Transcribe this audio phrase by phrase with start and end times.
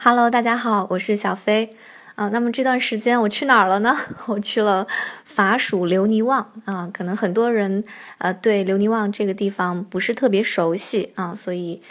[0.00, 1.74] Hello，大家好，我是小飞
[2.14, 2.28] 啊。
[2.28, 3.96] 那么这段时间我去哪儿了呢？
[4.28, 4.86] 我去了
[5.24, 6.88] 法属留尼旺啊。
[6.94, 7.82] 可能很多人
[8.18, 11.82] 呃对留尼旺这个地方不是特别熟悉啊，所以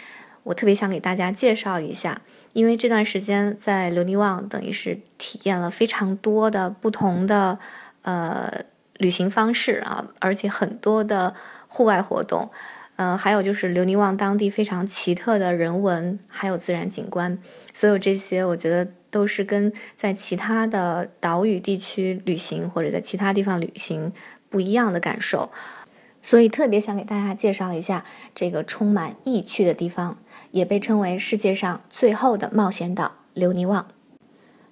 [0.44, 2.22] 我特别想给大家介绍一下。
[2.54, 7.58] 因为这段时间在留尼旺，等于是体验了非常多的不同的
[8.02, 8.50] 呃
[8.96, 11.34] 旅行方式啊，而且很多的
[11.68, 12.50] 户外活动。
[12.96, 17.38] 呃，还有就是留尼旺当地非常奇特的人文，还有自然景观，
[17.78, 24.12] 所有这些我觉得都是跟在其他的岛屿地区旅行或者在其他地方旅行
[24.50, 25.52] 不一样的感受，
[26.20, 30.18] 所以特别想给大家介绍一下这个充满意趣的地方，
[30.50, 33.86] 也被称为世界上最后的冒险岛——留尼旺。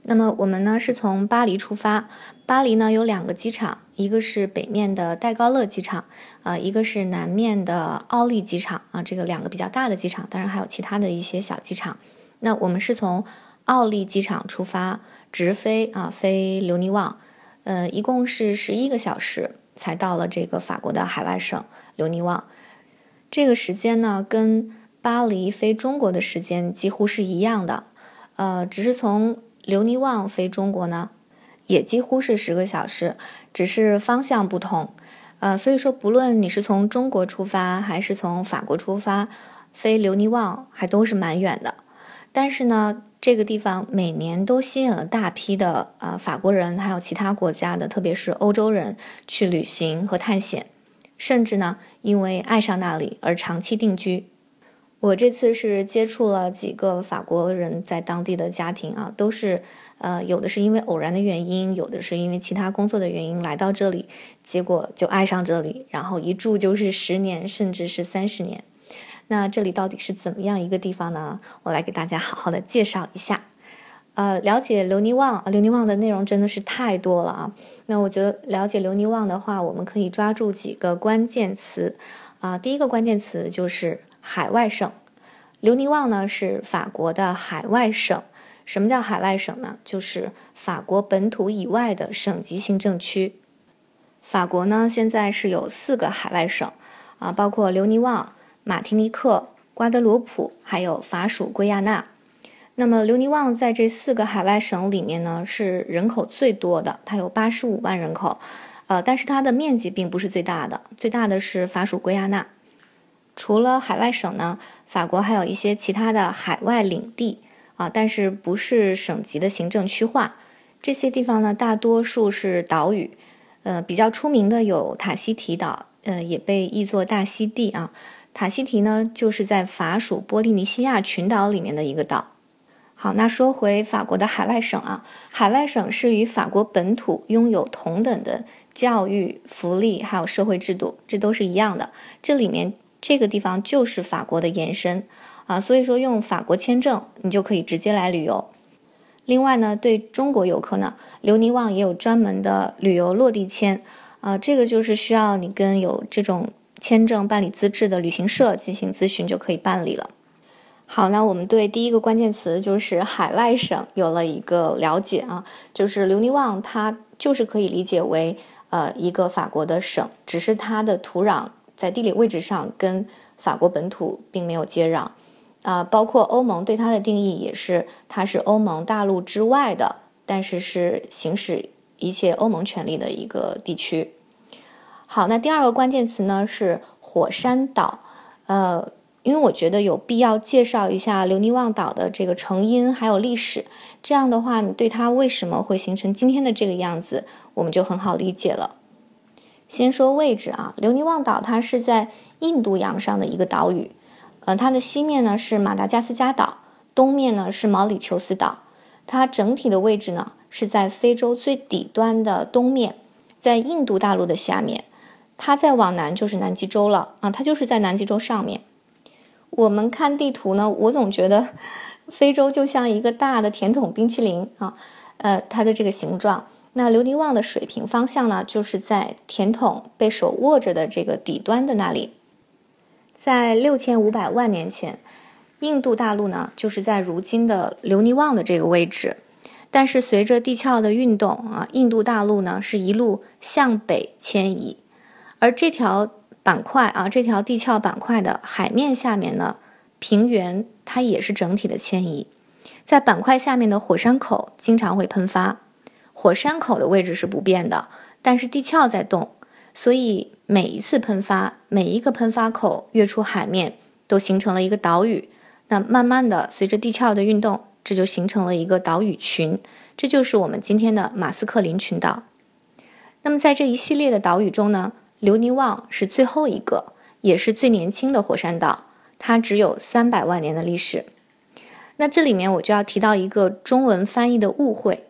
[0.03, 2.09] 那么我们呢是从巴黎出发，
[2.45, 6.07] 巴黎呢有两个机场，一个是北面的戴高乐机场，
[6.43, 11.97] 啊，一个是南面的奥利机场啊，这个两个比较大的机场，当然还有其他的一些小机场。
[12.41, 13.25] 那我们是从
[13.65, 15.01] 奥利机场出发，
[15.33, 17.19] 直飞啊，飞留尼旺，
[17.65, 21.65] 呃，一共是十一个小时才到了这个法国的海外省
[21.97, 22.45] 留尼旺。
[23.31, 27.85] 这个时间呢，跟巴黎飞中国的时间几乎是一样的，
[28.37, 31.11] 呃，只是从留尼旺飞中国呢，
[31.67, 33.17] 也几乎是十个小时，
[33.53, 34.95] 只是方向不同。
[35.41, 39.29] 呃，所以说，不论你是从中国出发还是从法国出发，
[39.73, 41.75] 飞留尼旺还都是蛮远的。
[42.37, 48.95] 但是呢，这个地方每年都吸引了大批的呃法国人，还有其他国家的，特别是欧洲人
[49.27, 50.67] 去旅行和探险，
[51.17, 54.27] 甚至呢，因为爱上那里而长期定居。
[55.01, 59.63] 我这次是接触了几个法国人在当地的家庭啊，都是，
[59.97, 64.05] 呃，有的是因为偶然的原因，有的是因为其他工作的原因来到这里，
[64.45, 68.63] 结果就爱上这里，然后一住就是十年，甚至是三十年。
[69.29, 71.41] 那这里到底是怎么样一个地方呢？
[71.63, 73.43] 我来给大家好好的介绍一下。
[74.15, 77.53] 呃，了解留尼旺，留尼旺的内容真的是太多了啊。
[77.87, 81.97] 那我觉得了解留尼旺的话，我们可以抓住几个关键词
[82.41, 82.57] 啊。
[82.57, 84.03] 第一个关键词就是。
[84.29, 84.91] 海外省，
[85.61, 88.21] 留尼旺呢是法国的海外省。
[88.65, 89.79] 什么叫海外省呢？
[89.85, 93.37] 就是法国本土以外的省级行政区。
[94.21, 96.69] 法国呢现在是有四个海外省，
[97.21, 98.33] 啊，包括留尼旺、
[98.69, 102.05] 马提尼克、瓜德罗普，还有法属圭亚那。
[102.75, 108.41] 那么留尼旺在这四个海外省里面呢是人口最多的，它有八十五万人口，
[108.89, 112.45] 呃，但是它的面积并不是最大的，最大的是法属圭亚那。
[113.37, 117.39] 除了海外省呢，法国还有一些其他的海外领地
[117.77, 120.35] 啊，但是不是省级的行政区划。
[120.83, 123.13] 这些地方呢，大多数是岛屿，
[123.63, 127.93] 呃，比较出名的有塔希提岛，呃，也被译作大溪地啊。
[128.39, 132.33] 塔希提呢，就是在法属波利尼西亚群岛里面的一个岛。
[132.95, 141.89] 好，那说回法国的海外省啊，海外省是与法国本土拥有同等的教育、福利还有社会制度，这都是一样的。
[142.21, 142.75] 这里面。
[142.99, 145.05] 这个地方就是法国的延伸
[145.47, 148.47] 啊，所以说用法国签证，你就可以直接来旅游。
[149.27, 153.81] 另外呢，对中国游客呢，留尼旺也有专门的旅游落地签
[154.23, 156.49] 啊，这个就是需要你跟有这种
[156.81, 160.11] 签证办理资质的旅行社进行咨询就可以办理了。
[160.87, 165.45] 好，那我们对第一个关键词就是海外省有了一个了解啊，
[165.75, 168.37] 就是留尼旺它就是可以理解为
[168.71, 171.49] 呃一个法国的省，只是它的土壤。
[171.77, 173.05] 在地理位置上跟
[173.37, 175.09] 法国本土并没有接壤，
[175.63, 184.13] 啊，包括欧盟对它的定义也是，它是欧盟大陆之外的，但是是行使一切欧盟权利的一个地区。
[185.07, 188.01] 好，那第二个关键词呢是火山岛，
[188.47, 193.65] 呃，因为我觉得有必要介绍一下留尼旺岛的这个成因还有历史，
[194.03, 197.25] 这样的话，你对它为什么会形成今天的这个样子，
[197.55, 198.77] 我们就很好理解了。
[199.69, 202.09] 先说位置啊，留尼旺岛它是在
[202.41, 203.93] 印度洋上的一个岛屿，
[204.45, 206.59] 呃，它的西面呢是马达加斯加岛，
[206.95, 208.59] 东面呢是毛里求斯岛，
[209.07, 212.97] 它整体的位置呢是在非洲最底端的东面，
[213.41, 214.85] 在印度大陆的下面，
[215.37, 218.63] 它再往南就是南极洲了啊，它就是在南极洲上面。
[219.51, 221.49] 我们看地图呢，我总觉得
[222.09, 224.77] 非洲就像一个大的甜筒冰淇淋啊，
[225.19, 226.47] 呃，它的这个形状。
[226.75, 232.13] 那留尼旺的水平方向呢，就是在甜筒被手握着的这个底端的那里。
[233.15, 234.99] 在六千五百万年前，
[235.61, 239.17] 印度大陆呢就是在如今的留尼旺的这个位置。
[239.71, 244.77] 但是随着地壳的运动啊，印度大陆呢是一路向北迁移，
[245.39, 246.11] 而这条
[246.43, 249.57] 板块啊，这条地壳板块的海面下面呢，
[249.99, 252.27] 平原它也是整体的迁移。
[252.85, 255.61] 在板块下面的火山口经常会喷发，
[256.13, 257.89] 火山口的位置是不变的，
[258.23, 259.31] 但是地壳在动，
[259.75, 265.29] 所以每一次喷发，每一个喷发口跃出海面，都形成了一个岛屿。
[265.69, 269.59] 那慢慢的，随着地壳的运动，这就形成了一个岛屿群，
[269.97, 272.23] 这就是我们今天的马斯克林群岛。
[273.23, 278.85] 那么在这一系列的岛屿中呢，留尼旺是最后一个，也是最年轻的火山岛，
[279.19, 281.07] 它只有三百万年的历史。
[281.97, 285.07] 那这里面我就要提到一个中文翻译的误会，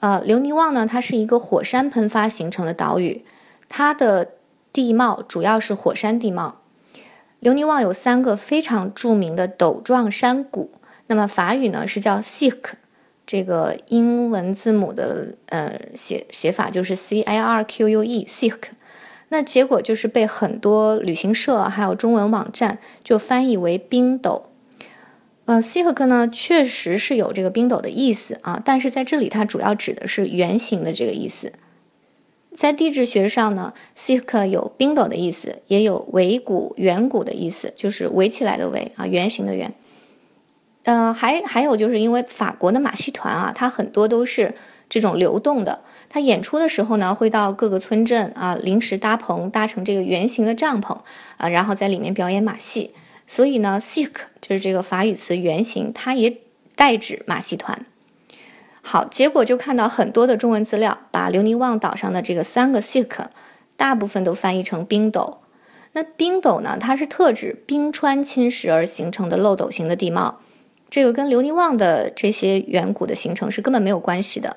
[0.00, 3.24] 呃，留尼旺呢，它是一个火山喷发形成的岛屿，
[3.68, 4.32] 它的
[4.72, 6.60] 地貌主要是火山地貌。
[7.40, 10.72] 留尼旺有三个非常著名的陡状山谷，
[11.06, 12.76] 那么法语呢是叫 c i q
[13.26, 18.72] 这个英文字母的呃写写法就是 C A R Q U E c i q
[19.30, 24.46] 那结果就是被很多旅行社还有中文网站就翻译为冰斗。
[25.44, 31.52] 呃 c i q 呢确实是有这个冰斗的意思啊，但是在这里它主要指的是圆形的这个意思。
[32.56, 39.72] 在地质学上呢 s i k 有冰斗的意思，也有围谷、圆谷的意思，就是围起来的围啊，圆形的圆。
[40.84, 44.54] 呃，还还有就是因为法国的马戏团啊，它很多都是
[44.88, 50.98] 这种流动的，它演出的时候呢，会到各个村镇啊，临时搭棚，搭成这个圆形的帐篷
[51.36, 52.94] 啊，然后在里面表演马戏。
[53.26, 56.38] 所以呢 s i k 就是这个法语词圆形，它也
[56.74, 57.84] 代指马戏团。
[58.80, 63.28] 好，结果就看到很多的中文资料，把留尼旺岛上的这个三个 s i k
[63.76, 65.42] 大部分都翻译成冰斗。
[65.92, 70.40] 那冰斗呢，它是特指冰川侵蚀而形成的漏斗形的地貌，
[70.88, 74.56] 这个跟留尼旺的这些远古的形成是根本没有关系的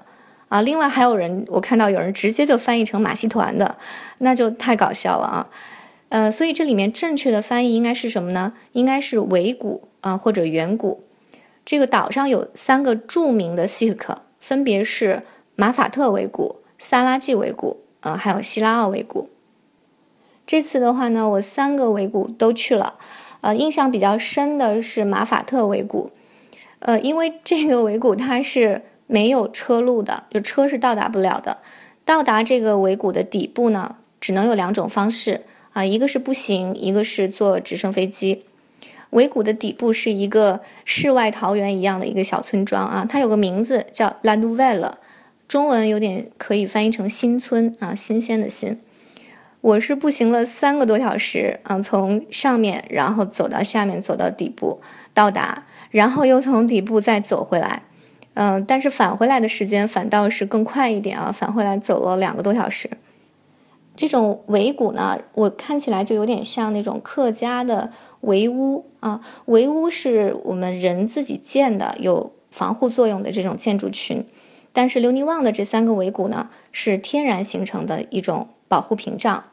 [0.52, 0.62] 啊。
[0.62, 3.78] 另外还有人，我看到有人直接就翻译成马戏团的，
[4.18, 5.50] 那就太搞笑了啊。
[6.10, 8.52] 呃，所以这里面正确的翻译应该是什么呢？
[8.74, 11.06] 应该是尾谷啊，或者远古。
[11.64, 15.22] 这个岛上有三个著名的 s i k 分别是
[15.56, 19.30] 马法特维谷、萨拉季维谷，呃，还有希拉奥维谷。
[20.46, 22.96] 这次的话呢，我三个维谷都去了，
[23.40, 26.12] 呃，印象比较深的是马法特维谷，
[26.80, 31.58] 呃，因为这个维谷它是没有车路的，就车是到达不了的。
[32.06, 35.42] 到达这个维谷的底部呢，只能有两种方式
[35.74, 38.46] 啊，一个是步行，一个是坐直升飞机。
[39.10, 44.94] 维谷的底部是一个世外桃源一样的一个小村庄啊，它有个名字叫 La Nouvelle，
[45.50, 48.80] 中文有点可以翻译成新村啊，新鲜的新。
[49.60, 54.80] 我是步行了三个多小时啊，从上面然后走到下面，走到底部
[55.14, 57.84] 到达，然后又从底部再走回来，
[58.34, 62.90] 嗯，但是返回来的时间反倒是更快一点啊，返回来走了两个多小时。
[63.94, 67.92] 这种围谷呢，我看起来就有点像那种客家的
[68.22, 69.20] 围屋啊。
[69.46, 74.26] 围屋是我们人自己建的，有防护作用的这种建筑群。
[74.72, 79.44] 但是留尼旺的这三个围谷呢，是天然形成的一种保护屏障。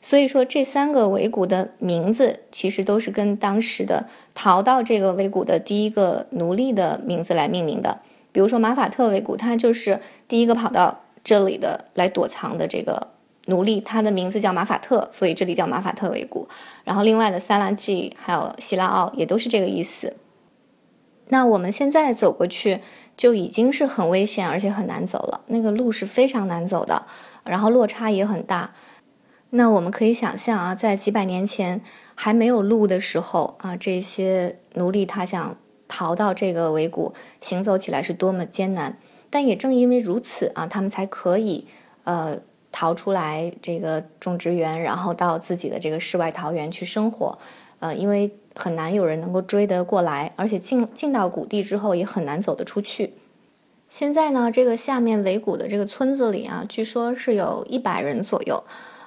[0.00, 7.98] 所以说，这三个围谷的名字其实都是跟当时的逃到这个围谷的第一个奴隶的名字来命名的。
[8.32, 13.08] 比如说马法特围谷，它就是第一个跑到这里的来躲藏的这个。
[13.46, 16.46] 奴隶，他的名字叫马法特，所以这里叫马法特维谷。
[16.84, 20.18] 然后另外的萨拉季还有希拉奥也都是这个意思。
[21.28, 22.80] 那我们现在走过去
[23.16, 25.40] 就已经是很危险，而且很难走了。
[25.46, 27.06] 那个路是非常难走的，
[27.42, 28.74] 然后落差也很大。
[29.48, 31.80] 那我们可以想象啊，在几百年前
[32.14, 35.56] 还没有路的时候啊，这些奴隶他想
[35.98, 38.98] 逃到这个维谷，行走起来是多么艰难。
[39.30, 41.66] 但也正因为如此啊，他们才可以
[42.04, 42.38] 呃。
[42.70, 47.38] 逃出来这个种植园，然后到自己的这个世外桃源去生活，
[47.80, 53.14] 呃，因为很难有人能够追得过来，而且进进到谷地之后也很难走得出去。
[53.88, 58.62] 现在呢，这个下面围谷的这个村子里啊，据说是有一百人左右，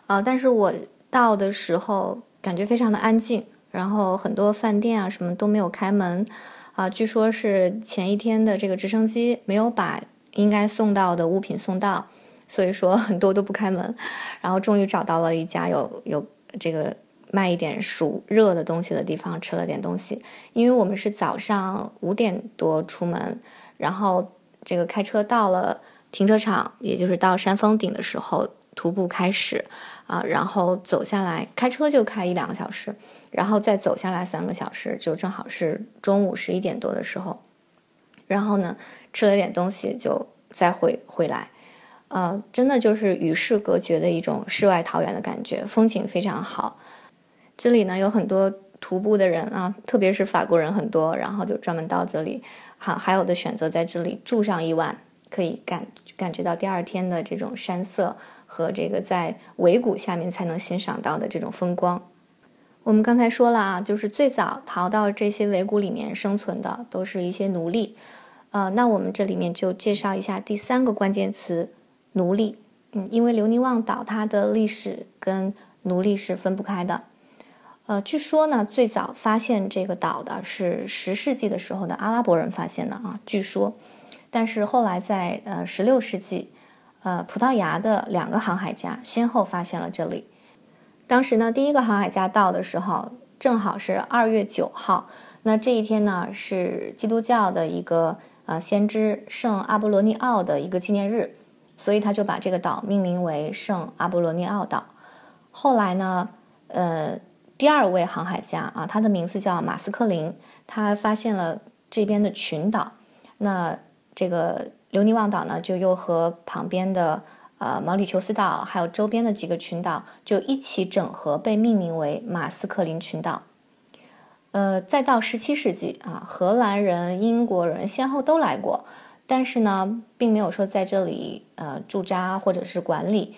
[0.08, 0.74] 啊，但是我
[1.12, 6.26] 到的时候感觉非常的安静，然后很多饭店啊什么都没有开门，
[6.74, 10.02] 啊，据说是前一天的这个直升机没有把
[10.34, 12.08] 应该送到的物品送到。
[12.48, 13.96] 所以说很多都不开门，
[14.42, 16.28] 然后终于找到了一家有有
[16.60, 16.94] 这个
[17.32, 20.22] 卖一点熟热的东西的地方，吃了点东西。
[20.52, 23.40] 因为我们是早上五点多出门，
[23.78, 24.34] 然后
[24.66, 25.80] 这个开车到了
[26.12, 29.66] 停车场，也就是到山峰顶的时候，徒步开始
[30.08, 32.96] 啊，然后走下来，开车就开一两个小时，
[33.30, 37.42] 然后再走下来三个小时，就正好是中午十一点多的时候。
[38.28, 38.78] 然后呢，
[39.12, 41.50] 吃了点东西就再回回来。
[42.08, 46.80] 呃，真的就是与世隔绝的一种世外桃源的感觉，风景非常好。
[47.58, 52.42] 这里呢有很多徒步的人啊，特别是法国人很多，然后就专门到这里，
[52.78, 54.98] 还还有的选择在这里住上一晚，
[55.30, 55.88] 可以感
[56.18, 58.18] 感觉到第二天的这种山色
[58.54, 62.04] 和这个在尾谷下面才能欣赏到的这种风光。
[62.84, 67.96] 我们刚才说了啊，就是最早逃到这些尾谷里面生存的都是一些奴隶，
[68.50, 71.72] 呃，那我们这里面就介绍一下第三个关键词——
[72.12, 72.58] 奴隶。
[72.92, 75.54] 嗯，因为留尼旺岛它的历史跟
[75.84, 77.04] 奴隶是分不开的。
[77.86, 83.78] 呃，据说呢，最早发现这个岛的是十世纪的时候的阿拉伯人发现的啊，据说。
[84.30, 86.52] 但是后来在呃十六世纪，
[87.04, 90.28] 呃，葡萄牙的两个航海家先后发现了这里。
[91.08, 95.08] 当时呢，第一个航海家到的时候正好是二月九号，
[95.44, 101.36] 那这一天呢是基督教的一个呃先知圣阿波罗尼奥的一个纪念日，
[101.76, 104.86] 所以他就把这个岛命名为圣阿波罗尼奥岛。
[105.52, 106.30] 后来呢，
[106.68, 107.20] 呃。
[107.58, 110.34] 第二位航海家啊，他的名字叫马斯克林，
[110.66, 112.94] 他发现了这边的群岛。
[113.38, 113.78] 那
[114.16, 117.24] 这个留尼旺岛呢，就又和旁边的
[117.58, 123.42] 呃毛里求斯岛，还有周边的几个群岛就一起整合，被命名为马斯克林群岛。
[124.52, 128.86] 呃，再到十七世纪啊，荷兰人、英国人先后都来过，
[129.26, 133.34] 但是呢，并没有说在这里呃驻扎或者是管理，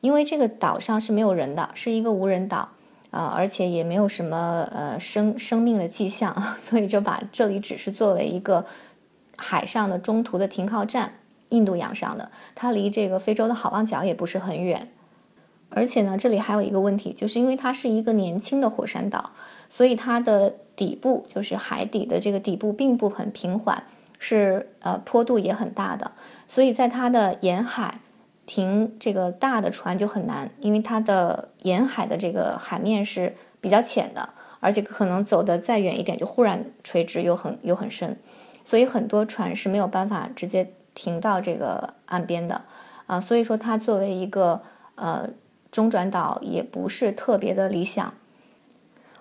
[0.00, 2.68] 因为这个岛上是没有人的，是一个无人岛。
[3.10, 8.66] 啊，而且也没有什么呃生生命的迹象， 所以就把这里只是作为一个
[9.38, 11.14] 海上的中途的停靠站。
[11.48, 14.90] 印度洋上的，它离这个非洲的好望角也不是很远。
[15.70, 19.32] 而且呢，这里还有一个问题，就是因为它是一个年轻的火山岛，
[19.70, 23.84] 所以它的底部就是海底的这个底部并不很平缓，
[24.18, 26.12] 是呃坡度也很大的，
[26.46, 28.00] 所以在它的沿海。
[28.46, 34.30] 停这个大的船就很难，因为它的沿海的这个海面是比较浅的，
[34.60, 38.16] 而且可能走得再远一点就忽然垂直又很又很深，
[38.68, 42.64] 所以很多船是没有办法直接停到这个岸边的
[43.06, 43.18] 啊。
[43.18, 44.60] 所以说它作为一个
[44.96, 45.30] 呃
[45.70, 48.12] 中转岛也不是特别的理想。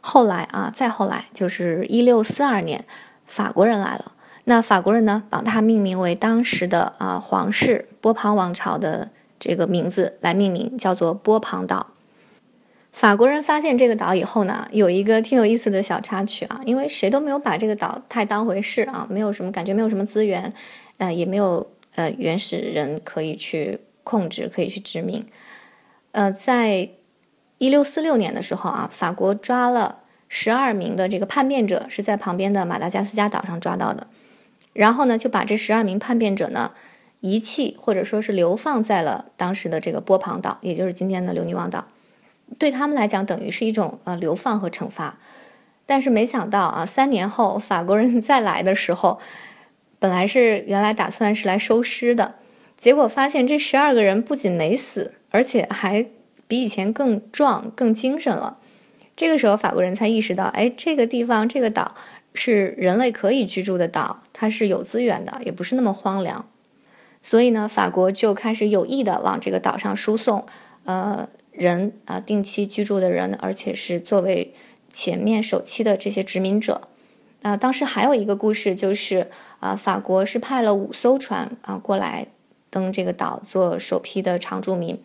[0.02, 2.84] 后来啊，再后来就是一六四二年，
[3.26, 4.12] 法国人来了。
[4.44, 11.88] 那法国人呢，把它命名为当时的啊皇室波旁王朝的这个名字来命名，叫做波旁岛。
[12.98, 20.52] 法国人发现这个岛以后呢，有一个挺有意思的小插曲啊，因为谁都没有把这个岛太当回事啊，没有什么感觉，没有什么资源，
[20.98, 25.24] 呃，也没有呃原始人可以去控制，可以去殖民。
[26.12, 26.90] 呃，在
[27.60, 34.08] 一六四六年的时候啊，法国抓了十二名的这个叛变者，是在旁边的马达加斯加岛上抓到的。
[34.74, 36.72] 然后呢，就把这十二名叛变者呢
[37.20, 41.86] 遗弃或者说是流放在了当时的这个波旁岛，也就是今天的留尼旺岛。
[42.58, 45.18] 对他们来讲，等于是一种呃流放和惩罚。
[45.86, 49.20] 但是没想到啊，三年后法国人 再来的时候，
[50.00, 52.36] 本来是原来打算是来收尸的，
[52.78, 56.06] 结果发现这十二个人不仅没死，而且还
[56.48, 58.58] 比以前更壮、更精神了。
[59.16, 61.96] 这个时候法国人才意识到，哎，这个地方这个岛。
[62.40, 66.48] 是人类可以居住的岛，它是有资源的，也不是那么荒凉，
[67.24, 70.46] 所以呢，法国就开始有意的往这个岛上输送，
[70.86, 74.54] 呃，人啊，定期居住的人，而且是作为
[74.92, 76.82] 前面首期的这些殖民者。
[77.42, 82.28] 啊，当时还有一个故事，就是啊，法国是派了五艘船啊过来
[82.70, 85.00] 登这个岛做首批的常住民，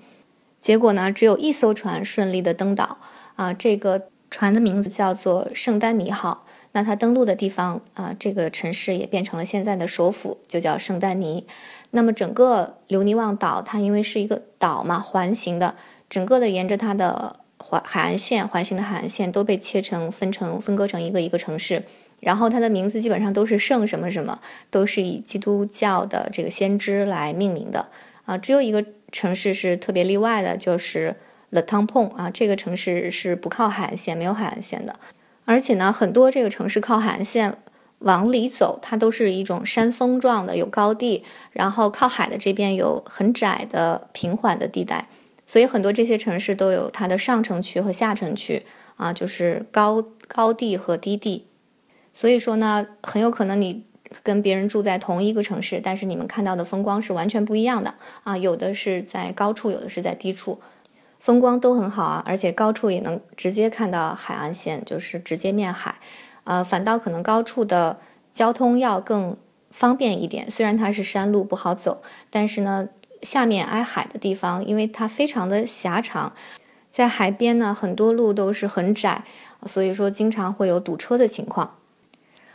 [0.61, 2.99] 结果呢，只有一艘船顺利的登岛，
[3.37, 6.47] 啊，这个船的名字叫做圣丹尼号。
[6.75, 11.47] 那它登陆的地方啊，这个城市也变成了现在的首府，就叫圣丹尼。
[11.91, 15.75] 那么整个留尼旺岛，它因为是一个岛嘛，环形的，
[16.12, 21.85] 整个的沿着它的环海岸线，环形的海岸线都被切成分成分割成一个一个城市。
[22.21, 24.38] 然后它的名字基本上都是圣什么什么，
[24.71, 27.88] 都是以基督教的这个先知来命名的
[28.26, 28.37] 啊。
[28.37, 31.16] 只有一个城市是特别例外的，就是
[31.50, 34.97] Le Tampon 啊，这个城市是不靠海岸线，没有海岸线的。
[35.47, 37.57] 而且呢，很多这个城市靠海岸线
[38.00, 45.09] 往里走，它都是一种山峰状的，有高地，然后靠海的这边有很窄的平缓的地带，
[45.53, 48.65] 所以很多这些城市都有它的上城区和下城区
[48.97, 51.47] 啊，就是高高地和低地。
[52.15, 53.85] 所以说呢，很有可能你
[54.23, 60.59] 跟别人住在同一个城市，但是你们看到的风光是完全不一样的啊，有的是在高处，有的是在低处。
[61.21, 65.97] 风光都很好啊，而且高处也能直接看到海岸线，就是直接面海。
[66.45, 67.99] 呃，反倒可能高处的
[68.33, 69.37] 交通要更
[69.71, 72.89] 方便一点，虽然它是山路不好走，但是呢，
[73.23, 76.33] 下面挨海的地方，因为它非常的狭长，
[76.91, 79.25] 在海边呢，很多路都是很窄，
[79.67, 81.76] 所以说经常会有堵车的情况。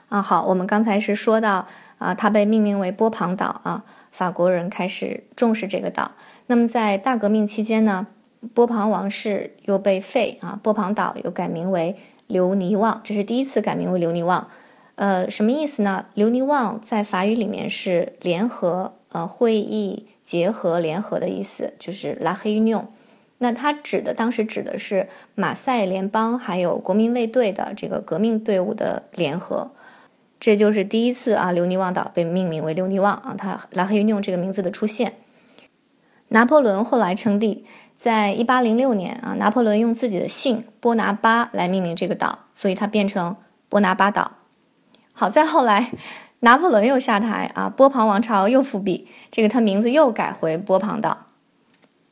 [0.10, 6.12] 啊，好，我们刚才是说到啊，它被命名为波旁岛啊，法国人开始重视这个岛。
[6.46, 8.08] 那么在大革命期间呢，
[8.54, 11.98] 波旁王室又被废啊，波旁岛又改名为
[12.28, 14.48] 留尼旺，这是第一次改名为留尼旺。
[14.96, 16.06] 呃，什么意思呢？
[16.14, 22.88] 留尼旺在法语里面是联合，呃，会议、结合、联合的意思，就是 La Réunion。
[23.38, 29.72] 那它指的当时指的是马赛联邦还有国民卫队的这个革命队伍的联合。
[30.38, 35.14] 这就是第一次啊，留尼旺岛被命名为留尼旺啊，它拉黑运用这个名字的出现。
[36.28, 37.64] 拿破仑后来称帝，
[37.96, 43.38] 在一八零六年啊，拿破仑用自己的姓波拿巴来命名这个岛，所以它变成
[43.70, 44.34] 波拿巴岛。
[45.14, 45.92] 好在后来
[46.42, 51.26] 拿破仑又下台啊，波旁王朝又复辟，这个他名字又改回波旁岛。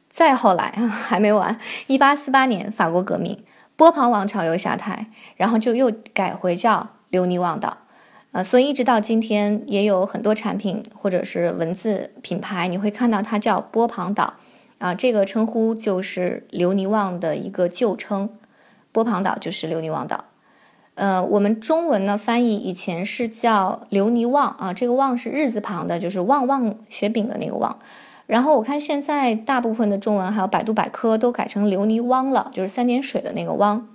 [0.10, 3.44] 再后来啊， 还没完，一八四八年法国革命，
[3.76, 7.78] 波旁王朝又下台，然后就又改回叫留尼旺岛。
[8.32, 14.34] 呃，所以一直到今天，也有很多产品或者是文字品牌，你会看到它叫波旁岛，
[14.80, 18.30] 啊，这个称呼就是留尼旺的一个旧称，
[18.92, 20.26] 波旁岛就是留尼旺岛。
[20.96, 27.78] 呃，我们中文呢翻译以前是叫留尼旺啊，这个旺是日字旁的，就是旺旺雪饼的那个旺。
[28.28, 33.88] 然后我看现在大部分的中文还有百度百科都改成留尼汪了，就是三点水的那个汪。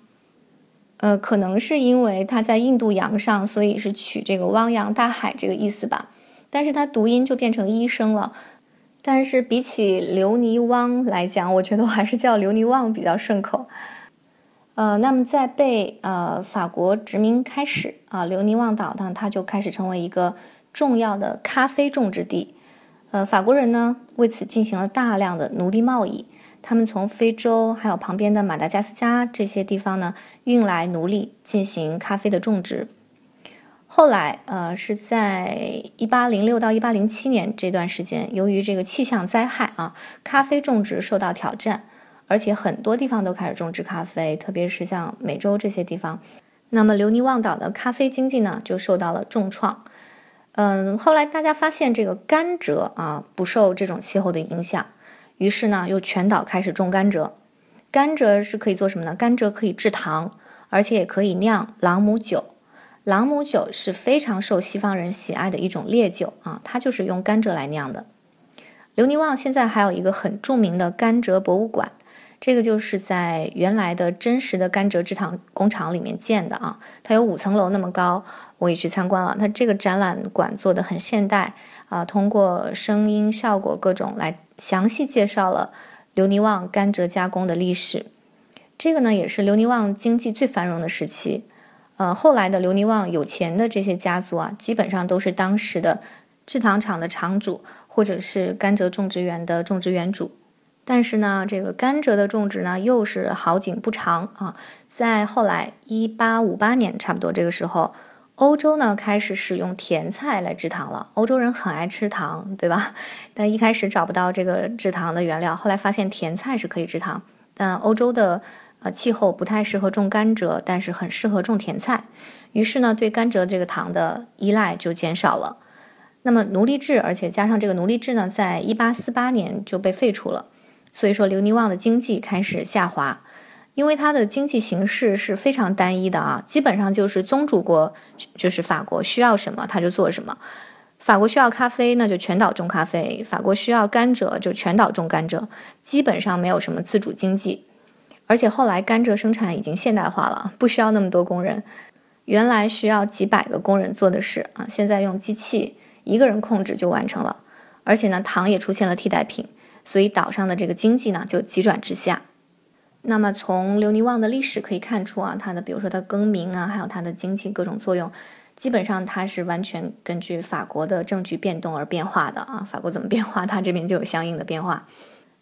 [0.99, 6.11] 呃，可能是因为它在印度洋上，所以是取这个汪洋大海这个意思吧。
[6.51, 8.33] 但是它读音就变成医生了。
[9.03, 13.67] 但是比起留尼汪来讲，我觉得我还是叫留尼旺比较顺口。
[14.75, 20.37] 呃，那么在被呃法国殖民开始啊，留尼旺岛呢，它就开始成为一个
[20.73, 22.55] 重要的咖啡种植地。
[23.11, 26.27] 呃，法国人呢为此进行了大量的奴隶贸易。
[26.63, 32.89] 他们从非洲还有旁边的马达加斯加这些地方呢运来奴隶进行咖啡的种植。
[33.93, 41.83] 后来，呃，是在一八零六到一八零七年这段时间，由于这个气象灾害啊，咖啡种植受到挑战，
[42.31, 46.21] 而且很多地方都开始种植咖啡，特别是像美洲这些地方。
[46.69, 49.83] 那么，留尼旺岛的咖啡经济呢就受到了重创。
[50.53, 54.87] 嗯，后来大家发现这个甘蔗啊不受这种气候的影响。
[55.39, 57.33] 于是呢，又全岛开始种甘蔗。
[57.91, 59.17] 甘蔗是可以做什么呢？
[59.17, 60.31] 甘蔗可以制糖，
[60.69, 62.55] 而且也可以酿朗姆酒。
[63.03, 68.07] 朗姆酒是非常受西方人喜爱的一种烈酒啊，它就是用甘蔗来酿的。
[68.95, 71.91] 留尼旺现在还有一个很著名的甘蔗博物馆。
[72.41, 78.25] 这个就是在原来的真实的甘蔗制糖工厂里面建的啊，它有五层楼那么高，
[78.57, 79.37] 我也去参观了。
[79.39, 81.53] 它这个展览馆做的很现代
[81.91, 85.71] 啊，通过声音效果各种来详细介绍了
[86.15, 88.07] 留尼旺甘蔗加工的历史。
[88.79, 91.45] 这个呢也是留尼旺经济最繁荣的时期。
[91.99, 96.01] 呃，后来的留尼旺有钱的这些家族啊，基本上都是当时的
[96.47, 100.33] 制糖厂的厂主，或者是甘蔗种植园的种植园主。
[100.91, 104.57] 但是呢，这个甘蔗的种植呢，又是好景不长啊。
[104.89, 107.95] 在后来一八五八年差不多这个时候，
[108.35, 111.11] 欧洲呢开始使用甜菜来制糖了。
[111.15, 112.93] 欧洲人很爱吃糖，对吧？
[113.35, 117.23] 但一开始找不到这个制糖的原料，后来发现甜菜是可以制糖。
[117.55, 118.43] 但欧洲的
[118.83, 122.03] 呃气候不太适合种甘蔗，但是很适合种甜菜。
[122.51, 125.59] 于是呢，对甘蔗这个糖的依赖就减少了。
[126.23, 130.47] 那么奴隶制，而且加上这个奴隶制呢，在一八四八年就被废除了。
[130.93, 133.23] 所以说，留尼旺的经济开始下滑，
[133.75, 137.95] 因为它的经济形势是非常单一的啊，基本上就是宗主国，
[138.35, 140.37] 就是法国需要什么他就做什么。
[140.99, 145.47] 法国需要咖啡，那就全岛种咖啡；法国需要甘蔗，就全岛种甘蔗，
[145.83, 147.65] 基本上没有什么自主经济。
[148.27, 151.63] 而且后来甘蔗生产已经现代化了，不需要那么多工人，
[152.27, 157.39] 原来需要几百个工人做的事啊，现在用机器一个人控制就完成了。
[157.85, 159.49] 而且呢，糖也出现了替代品。
[159.85, 162.23] 所以岛上的这个经济呢就急转直下。
[163.03, 168.13] 那么从留尼旺的历史可以看出啊，它的比如说它更名啊，还有它的经济各种作用，
[168.55, 172.67] 基本上它是完全根据法国的政局变动而变化的啊。
[172.71, 174.87] 法国怎么变化，它这边就有相应的变化。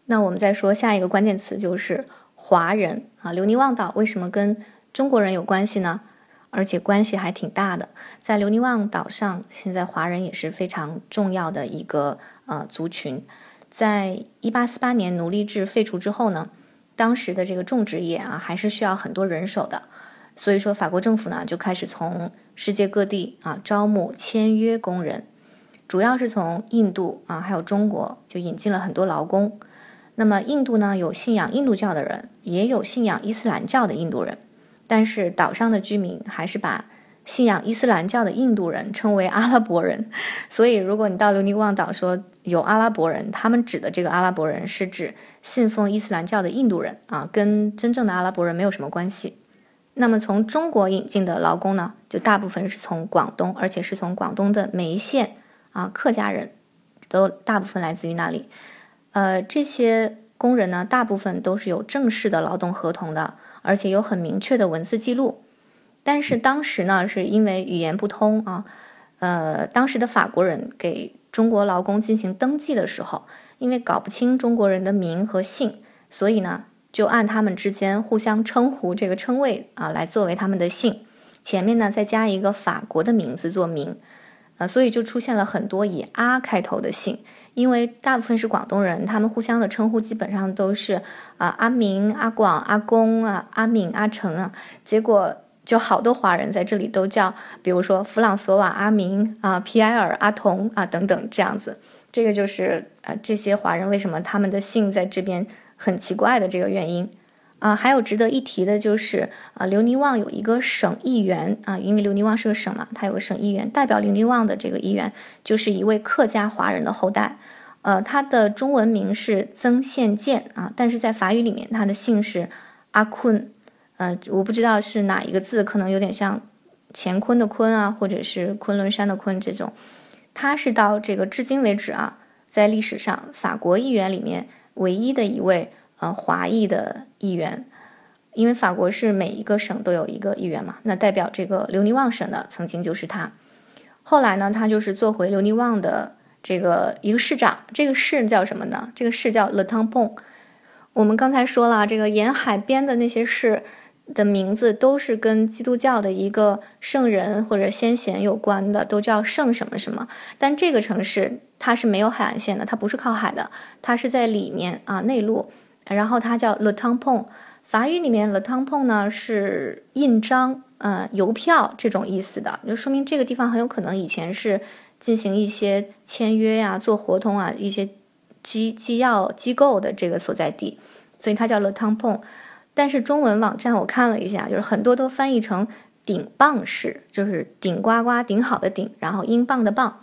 [0.07, 3.33] 那我们再说下一个关键词就是华人啊。
[3.33, 4.57] 留尼旺岛为什么跟
[4.92, 6.03] 中国人有关系呢？
[6.51, 7.88] 而且关系还挺大的。
[8.22, 13.27] 在留尼旺岛上，现在华人也是非常重要的一个呃族群。
[13.79, 16.51] 在一八四八年奴隶制废除之后呢，
[16.97, 19.83] 当时的这个种植业啊还是需要很多人手的，
[20.35, 25.25] 所以说法国政府呢就开始从世界各地啊招募签约工人，
[25.87, 29.61] 主要是从印度啊还有中国就引进了很多劳工。
[30.17, 34.38] 那么印度呢，有信仰印度教的人，也有信仰伊斯兰教的印度人，
[34.88, 36.87] 但是岛上的居民还是把
[37.29, 40.11] 信仰伊斯兰教的印度人称为阿拉伯人。
[40.49, 49.37] 所以，如果你到留尼旺岛说有阿拉伯人，他们指的这个阿拉伯人是指信奉伊斯兰教的印度人啊，跟真正的阿拉伯人没有什么关系。
[49.93, 55.35] 那么从中国引进的劳工呢，就大部分是从广东，而且是从广东的梅县
[55.73, 56.53] 啊，客家人
[57.11, 58.49] 都大部分来自于那里。
[59.12, 65.43] 呃，这些工人呢，大部分都是有正式的劳动合同的，而且有很明确的文字记录。
[66.09, 68.64] 但是当时呢，是因为语言不通啊，
[69.18, 73.27] 呃，当时的法国人给中国劳工进行登记的时候，
[73.59, 81.01] 因为搞不清中国人的名和姓，所以呢，就按他们之间互相称呼这个称谓啊，来作为他们的姓，
[81.42, 83.94] 前面呢再加一个法国的名字做名。
[84.57, 91.03] 啊，所以就出现了很多以“阿”开头的姓，因为大部分是广东人，他们互相的称呼基本上都是
[91.37, 94.51] 啊阿明、阿广、阿公啊、阿敏、阿成啊，
[94.85, 95.37] 结果
[95.69, 101.77] 就好多华人在这里都叫，比如说弗朗索瓦、阿明啊、皮埃尔、阿童啊等等这样子，
[102.11, 107.11] 这个就是呃这些华人为什么他们的姓在这边很奇怪的这个原因。
[107.59, 115.13] 啊，还有值得一提的就是，啊，留尼旺有一个省议员啊，因为留尼旺是个省嘛，他有个省议员，代表留尼旺的这个议员
[115.45, 117.37] 就是一位客家华人的后代，
[117.83, 122.49] 呃，他的中文名是曾宪建啊，但是在法语里面他的姓是
[122.93, 123.51] 阿坤，
[123.99, 126.41] 呃，我不知道是哪一个字，可能有点像
[126.93, 129.73] 乾坤的坤啊，或者是昆仑山的昆这种，
[130.35, 135.71] 他是到这个至今为止啊，在历史上法国议员里面唯一的一位。
[136.01, 137.67] 呃，华裔的议员，
[138.35, 143.33] 因为法国是每一个省都有一个议员嘛，那代表这个留尼旺省的曾经就是他。
[144.05, 147.65] 后来呢，他就是做回留尼旺的这个一个市长。
[147.75, 148.93] 这个市叫什么呢？
[148.95, 150.13] 这个市叫 Le Tampon。
[150.93, 153.65] 我们刚才说了，这个沿海边的那些市
[154.14, 160.09] 的名字都是跟基督教的一个圣人或者先贤有关的，都叫圣什么什么。
[160.38, 163.51] 但这个城市它是没有海岸线的，它不是靠海的，
[163.83, 165.51] 它是在里面啊内陆。
[165.87, 167.25] 然后它叫 Le Tampon，
[167.64, 174.61] 法语里面 Le Tampon 呢是印章、呃邮票这种意思的，就说明这个地方很有可能以前是
[175.01, 177.88] 进行一些签约呀、做活动啊、一些
[178.42, 180.79] 机机要机构的这个所在地，
[181.18, 182.21] 所以它叫 Le Tampon。
[182.79, 185.67] 但是中文网站我看了一下，就是很多都翻译成
[186.07, 189.99] 顶棒市，就是顶呱呱顶好的顶，然后英镑的镑，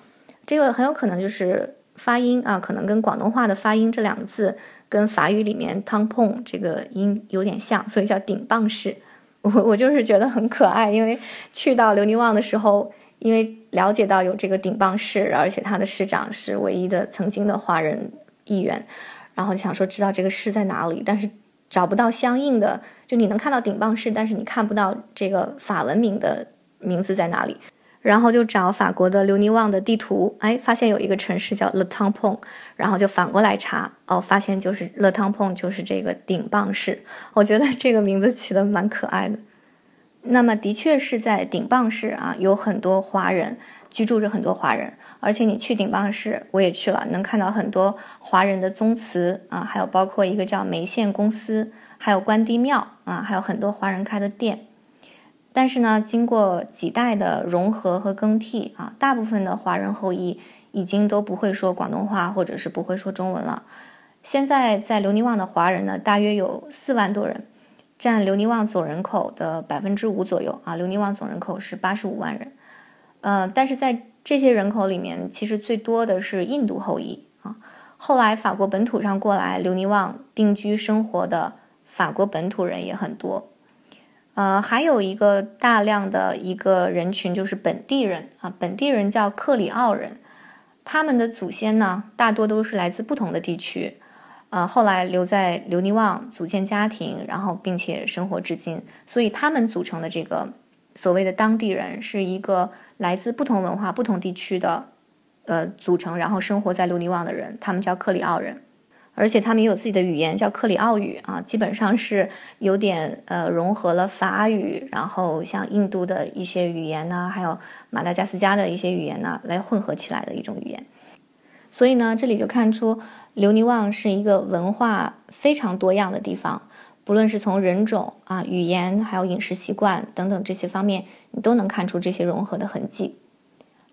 [0.46, 4.58] 这个很有可能就是发音啊，可能跟广东话的发音这两个字。
[4.88, 8.96] 跟法语里面 t o m p o n 这个音有点像，所以叫顶棒市。
[9.42, 11.20] 我我就是觉得很可爱，因为
[11.52, 18.12] 去到留尼旺的时候，因为了解到有这个顶棒市，而且他的市长是唯一的曾经的华人
[18.46, 18.86] 议员，
[19.34, 21.30] 然后想说知道这个市在哪里，但是
[21.70, 26.48] 找不到相应的，就你能看到顶棒市，但是你看不到这个法文名的
[26.80, 27.58] 名字在哪里。
[28.02, 32.38] 然后就找法国的留尼旺的地图，哎，发现有一个城市叫 ltop
[32.76, 37.02] 然后就反过来查，哦，发现就是 ltop 就是这个顶棒市。
[37.34, 39.40] 我觉得这个名字起的蛮可爱的。
[40.22, 43.58] 那么的确是在顶棒市啊，有很多华人
[43.96, 44.92] 居住着，很多华人。
[45.22, 54.66] 而且你去顶邦市，我也去了，能看到很多华人的宗祠啊，还有包括一个叫梅县公司，还有关帝庙啊，还有很多华人开的店。
[55.54, 60.42] 但是呢，经过几代的融合和更替啊，大部分的华人后裔
[60.74, 63.64] 已经都不会说广东话，或者是不会说中文了。
[64.22, 67.46] 现在在留尼旺的华人呢，大约有四万多人，
[67.98, 70.76] 占留尼旺总人口的百分之五左右啊。
[70.76, 72.52] 留尼旺总人口是八十五万人，
[73.26, 77.56] 呃，但是在这些人口里面，其实最多的是印度后裔啊。
[77.98, 81.54] 后来法国本土上过来留尼旺定居生活的
[81.86, 83.50] 法国本土人也很多。
[84.36, 90.20] 呃，还有一个大量的一个人群就是本地人啊，本地人叫克里奥人，
[90.84, 93.98] 他们的祖先呢大多都是来自不同的地区，
[94.52, 100.54] 呃，后来留在留尼旺组建家庭，然后并且生活至今，所以他们组成的这个
[100.96, 104.88] 所谓的当地人是一个来自不同文化、不同地区的
[105.46, 108.62] 呃组成，然后生活在留尼旺的人，他们叫克里奥人。
[109.18, 112.28] 而且他们也有自己的语言，叫克里奥语啊，基本上是
[112.60, 117.58] 有点呃融合了法语，然后像印度的一些语言呢，还有
[117.90, 120.86] 马达加斯加的一些语言呢，来混合起来的一种语言。
[121.72, 123.02] 所以呢，这里就看出
[123.34, 126.68] 留尼旺是一个文化非常多样的地方，
[127.06, 133.16] 不论是从人种啊、语言，还有饮食习惯等等这些方面，你都能看出这些融合的痕迹。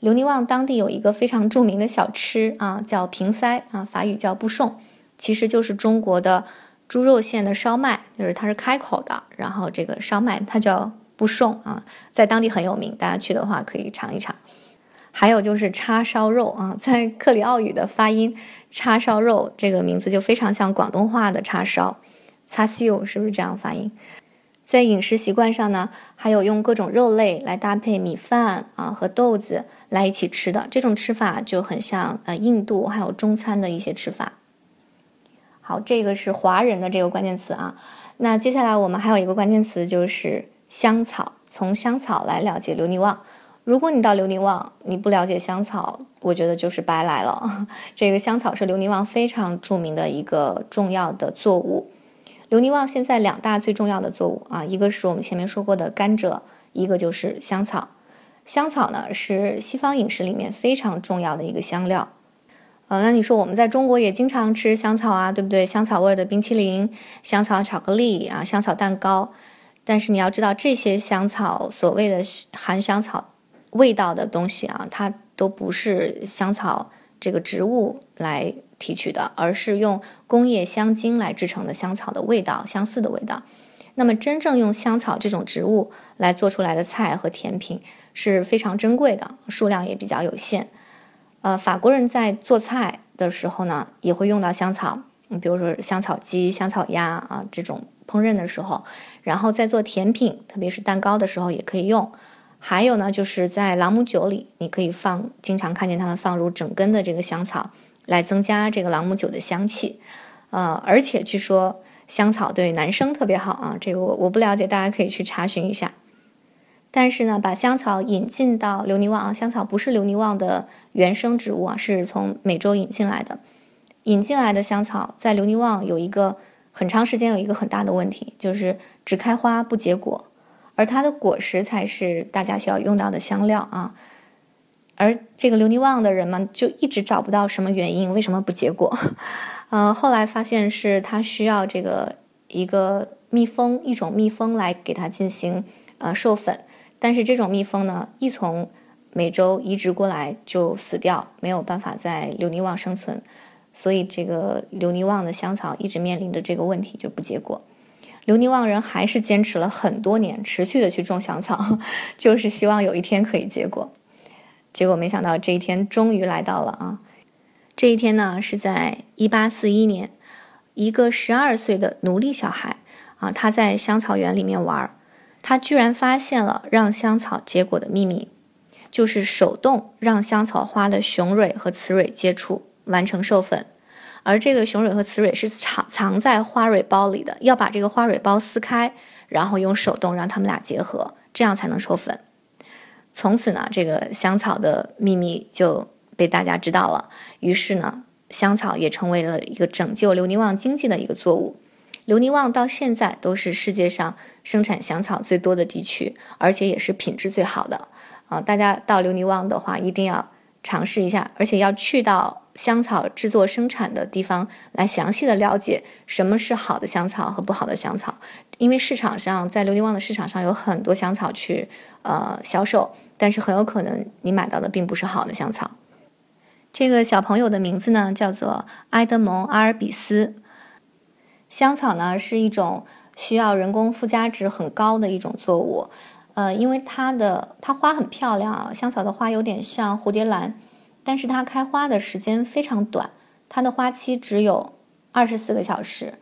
[0.01, 4.77] 留尼旺当地有一个非常著名的小吃啊，叫平塞啊，法语叫布送。
[5.19, 6.45] 其实就是中国的
[6.89, 14.35] 猪肉馅的烧麦，就是它是开口的，然后这个烧麦它叫布送啊，在当地很有名，大家去的话可以尝一尝。
[15.13, 18.35] 还有就是叉烧肉啊， 在克里奥语的发音，
[18.71, 21.99] 叉烧肉这个名字就非常像广东话的叉烧，
[22.53, 23.91] 叉烧是不是这样发音？
[24.67, 34.35] 在饮食习惯上呢，还有用各种肉类来搭配米饭啊和豆子来一起吃的这种吃法就很像呃印度还有中餐的一些吃法。
[35.63, 37.75] 好，这个是华人的这个关键词啊。
[38.19, 43.23] 那接下来我们还有一个关键词就是香草，从香草来了解留尼旺。
[43.65, 47.67] 如果你到留尼旺，你不了解香草，我觉得就是白来了。
[47.97, 51.91] 这个香草是留尼旺非常著名的一个重要的作物。
[52.53, 56.43] 留尼旺现在两大最重要的作物啊，一个是我们前面说过的甘蔗，
[56.75, 57.89] 一个就是香草。
[58.45, 62.13] 香草呢是西方饮食里面非常重要的一个香料。
[62.89, 65.65] 呃，那你说我们在中国也经常吃香草啊，对不对？
[65.65, 69.33] 香草味的冰淇淋、香草巧克力啊、香草蛋糕。
[69.83, 73.31] 但是你要知道，这些香草所谓的含香草。
[73.71, 83.45] 味道的东西啊，它都不是香草这个植物来提取的，而是用工业香精来制成的香草的味道，相似的味道。
[83.95, 87.81] 那么，真正用香草这种植物来做出来的菜和甜品
[88.13, 90.69] 是非常珍贵的，数量也比较有限。
[91.43, 94.99] 呃，法国人在做菜的时候呢，也会用到香草，
[95.41, 98.83] 比如说香草鸡、香草鸭啊这种烹饪的时候，
[99.23, 102.11] 然后在做甜品，特别是蛋糕的时候也可以用。
[102.65, 107.71] 还有呢，就是在朗姆酒里，你可以放，经常看见他们放入整根的这个香草，
[108.07, 110.01] 来增加这个朗姆酒的香气。
[110.51, 115.93] 呃，而且据说香草对男生特别好啊，这个我我不了解，大家可以去查询一下。
[116.91, 123.39] 但是呢，把香草引进到留尼旺啊，香草不是留尼旺的原生植物啊，是从美洲引进来的。
[124.03, 126.37] 引进来的香草在留尼旺有一个
[126.71, 130.27] 很长时间有一个很大的问题，就是只开花不结果。
[130.75, 133.95] 而它的果实才是大家需要用到的香料啊，
[135.03, 138.97] 而这个留尼旺的人们就一直找不到什么原因，为什么不结果？
[139.71, 142.15] 呃，后来发现是他需要这个
[142.47, 145.65] 一个蜜蜂，一种蜜蜂来给他进行
[145.99, 146.61] 呃授粉，
[147.01, 148.71] 但是这种蜜蜂呢，一从
[149.13, 153.21] 美洲移植过来就死掉，没有办法在留尼旺生存，
[153.73, 157.63] 所以这个留尼旺的香草一直面临着这个问题，就不结果。
[158.25, 161.79] 留尼旺人还是坚持了很多年，持续的去种香草，
[162.17, 163.93] 就是希望有一天可以结果。
[164.73, 166.99] 结果没想到这一天终于来到了啊！
[167.77, 170.11] 这一天呢是在一八四一年，
[170.75, 172.77] 一个十二岁的奴隶小孩
[173.19, 174.95] 啊，他在香草园里面玩，
[175.43, 178.29] 他居然发现了让香草结果的秘密，
[178.91, 183.67] 就是手动让香草花的雄蕊和雌蕊接触，完成授粉。
[184.23, 188.95] 而这个雄蕊和雌蕊是藏藏在花蕊包里的，要把这个花蕊包撕开，
[189.29, 192.21] 然后用手动让它们俩结合，这样才能授粉。
[193.15, 197.09] 从此呢，这个香草的秘密就被大家知道了。
[197.41, 201.61] 于是呢，香草也成为了一个拯救留尼旺经济的一个作物。
[202.05, 207.89] 留尼旺到现在都是世界上生产香草最多的地区，而且也是品质最好的。
[208.29, 210.31] 啊，大家到留尼旺的话，一定要
[210.63, 212.41] 尝试一下，而且要去到。
[212.55, 218.19] 香草制作生产的地方来详细的了解什么是好的香草和不好的香草，
[218.59, 221.69] 因为市场上在琉璃旺的市场上有很多香草去
[222.03, 225.73] 呃销售，但是很有可能你买到的并不是好的香草。
[226.73, 230.35] 这个小朋友的名字呢叫做埃德蒙阿尔比斯。
[231.49, 235.91] 香草呢是一种需要人工附加值很高的一种作物，
[236.33, 240.59] 呃，因为它的它花很漂亮啊，香草的花有点像蝴蝶兰。
[241.05, 243.11] 但是它开花的时间非常短，
[243.49, 244.73] 它的花期只有
[245.11, 246.15] 二十四个小时，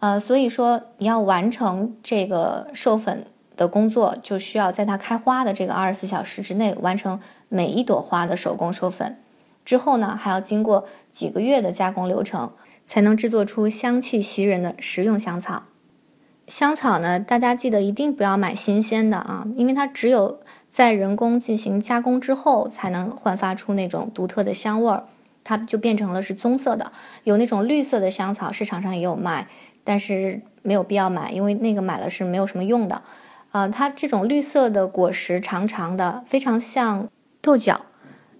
[0.00, 9.16] 呃，所以说你要完成这个授粉的工作，就需要在它开花的这个二十四小时之内完成每一朵花的手工授粉。
[9.64, 12.52] 之后呢，还要经过几个月的加工流程，
[12.84, 15.64] 才能制作出香气袭人的食用香草。
[16.46, 20.40] 香草呢，大家记得一定不要买新鲜的啊，因为它只有。
[20.70, 25.02] 在人工进行加工之后，才能焕发出那种独特的香味儿，
[25.42, 26.92] 它就变成了是棕色的。
[27.24, 29.48] 有那种绿色的香草，市场上也有卖，
[29.84, 33.02] 但是没有必要买，因为那个买了是没有什么用的。
[33.52, 37.08] 呃，它这种绿色的果实长长的，非常像
[37.40, 37.86] 豆角。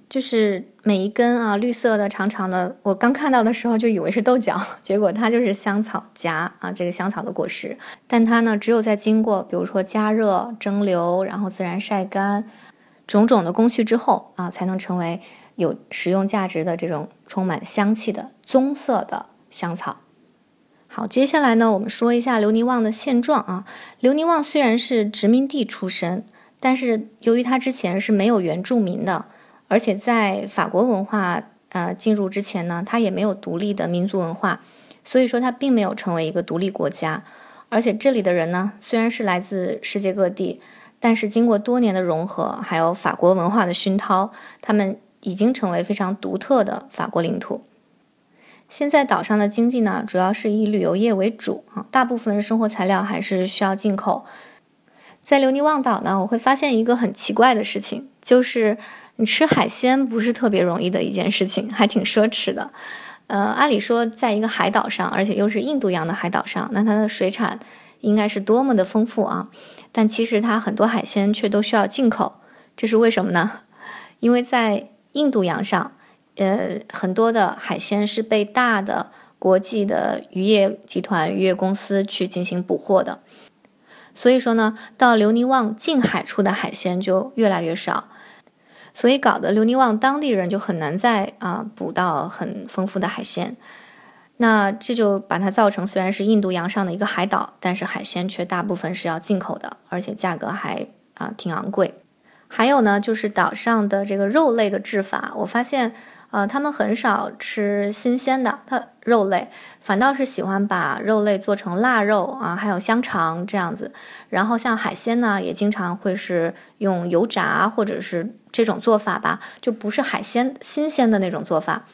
[0.08, 7.78] 就是每一根啊，绿色的、长长的，我刚看到的时候就以为是豆角， 结果它就是香草荚啊，这个香草的果实。
[8.08, 12.44] 但它呢，只有在经过，比如说加热、蒸馏，然后自然晒干，
[13.06, 15.20] 种种的工序之后啊，才能成为
[15.54, 19.98] 有食用价值的这种充满香气的棕色的香草。
[20.92, 23.64] 好，接下来呢，我们说一下留尼旺的现状啊。
[24.00, 26.24] 留尼旺虽然是殖民地出身，
[26.58, 29.26] 但是由于它之前是没有原住民的，
[29.68, 34.62] 而且在法国文化呃进入之前呢，它也没有独立的民族文化，
[35.04, 37.22] 所以说它并没有成为一个独立国家。
[37.68, 40.60] 而且这里的人呢，虽然是来自世界各地，
[40.98, 47.62] 但是经过多年的融合，还有法国文化的熏陶，他们已经成为非常独特的法国领土。
[48.70, 54.24] 现在岛上的经济呢，主要是以旅游业为主啊，大部分生活材料还是需要进口。
[55.24, 58.78] 在留尼旺岛呢，我会发现一个很奇怪的事情，就是
[59.16, 62.70] 你吃海鲜不是特别容易的一件事情，还挺奢侈的。
[63.26, 67.58] 呃，按理说，在一个海岛上，而且又是印度洋的海岛上，那它的水产
[68.00, 69.48] 应该是多么的丰富啊！
[69.90, 72.40] 但其实它很多海鲜却都需要进口，
[72.76, 73.62] 这是为什么呢？
[74.20, 75.92] 因为在印度洋上。
[76.40, 83.20] 呃，很多的海鲜是被大的国际的渔业集团、渔业公司去进行捕获的，
[84.14, 88.08] 所以说呢，到留尼旺近海处的海鲜就越来越少，
[88.94, 93.54] 所以搞得留尼旺当地人就很难再啊捕到很丰富的海鲜。
[94.38, 101.96] 那这就把它造成，虽然是印度洋上的一个海岛，但是海鲜却大部分是要进口的，而且价格还啊挺昂贵。
[102.48, 105.94] 还有呢，就是岛上的这个肉类的制法，我发现。
[106.30, 109.48] 呃，他们很少吃新鲜的，它肉类
[109.80, 113.92] 反倒是喜欢把肉类做成腊肉啊，还有香肠这样子。
[114.28, 121.84] 然后像海鲜呢，也经常会是用油炸或者是这种做法吧，就不是海鲜新鲜的那种做法。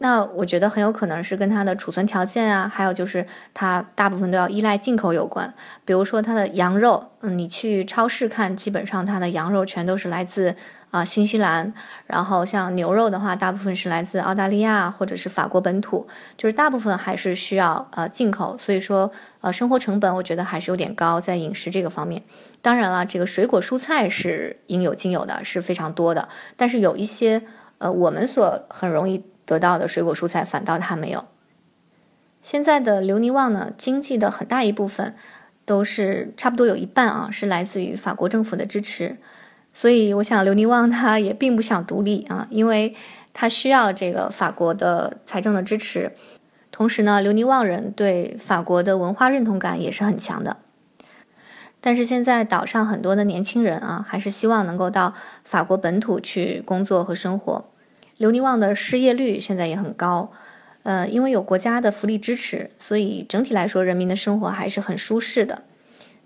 [0.00, 5.52] 那我觉得很有可能是跟它的储存条件啊，还有就是它大部分都要依赖进口有关。
[5.84, 10.54] 比如说它的羊肉，嗯，你去超市看，基本上它的羊肉全都是来自
[10.90, 11.72] 啊新西兰。
[12.06, 18.56] 然后像牛肉的话，大部分是来自澳大利亚或者是法国本土，就是大部分还是需要呃进口。
[18.58, 22.22] 所以说呃生活成本我觉得还是有点高，在饮食这个方面。
[22.60, 26.28] 当然了，这个水果蔬菜是应有尽有的，是非常多的。
[26.56, 27.42] 但是有一些
[27.78, 29.24] 呃我们所很容易。
[29.48, 31.24] 得到的水果蔬菜反倒它没有。
[32.42, 35.14] 现在的留尼旺呢，经济的很大一部分
[35.64, 39.16] 都是差不多有一半啊，是来自于法国政府的支持。
[39.80, 42.96] 所以我想留尼旺他也并不想独立啊，因为
[43.32, 46.10] 他需要这个法国的财政的支持。
[46.72, 50.56] 同时呢，留尼旺人对法国的文化认同感也是很强的。
[51.80, 55.14] 但是现在岛上很多的年轻人啊，还是希望能够到
[55.44, 57.64] 法国本土去工作和生活。
[58.16, 60.32] 留尼旺的失业率现在也很高，
[60.82, 65.62] 呃，因为有国家的福利支持，所以整体来说人民的生活还是很舒适的。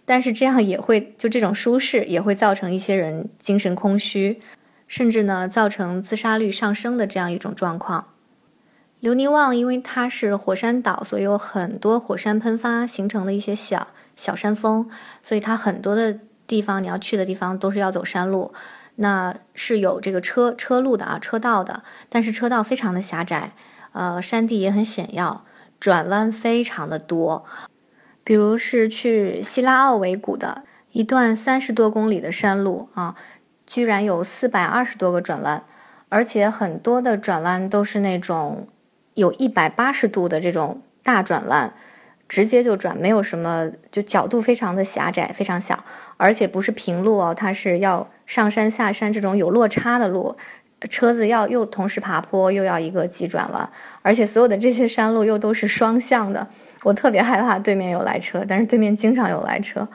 [0.05, 4.41] 但是这样也会就这种舒适也会造成一些人精神空虚，
[4.87, 8.09] 甚至呢造成自杀率上升的这样一种状况。
[9.01, 14.89] 留尼旺因为它是火山岛，所以有很多火山喷发形成的一些小小山峰，
[15.23, 18.53] 所以它很多的地方你要去的地方都是要走山路。
[18.97, 23.53] 那是有这个车车路的啊，车道的，但是车道非常的狭窄，
[23.93, 25.45] 呃，山地也很险要，
[25.81, 27.45] 转弯非常的多。
[28.25, 33.15] 比如是去希拉奥维谷的一段三十多公里的山路啊，
[33.67, 35.65] 居然有四百二十多个转弯，
[36.09, 38.69] 而且很多的转弯都是那种
[39.15, 41.75] 有一百八十度的这种大转弯。
[42.29, 45.85] 直接就转，没有什么，就角度非常的狭窄，非常小，
[46.17, 50.35] 而且不是平路哦，它是要上山下山这种有落差的路，
[50.89, 53.69] 车子要又同时爬坡，又要一个急转弯，
[54.03, 56.49] 而且所有的这些山路又都是双向的，
[56.83, 59.89] 我特别害怕对面有来车，但是对面经常有来车，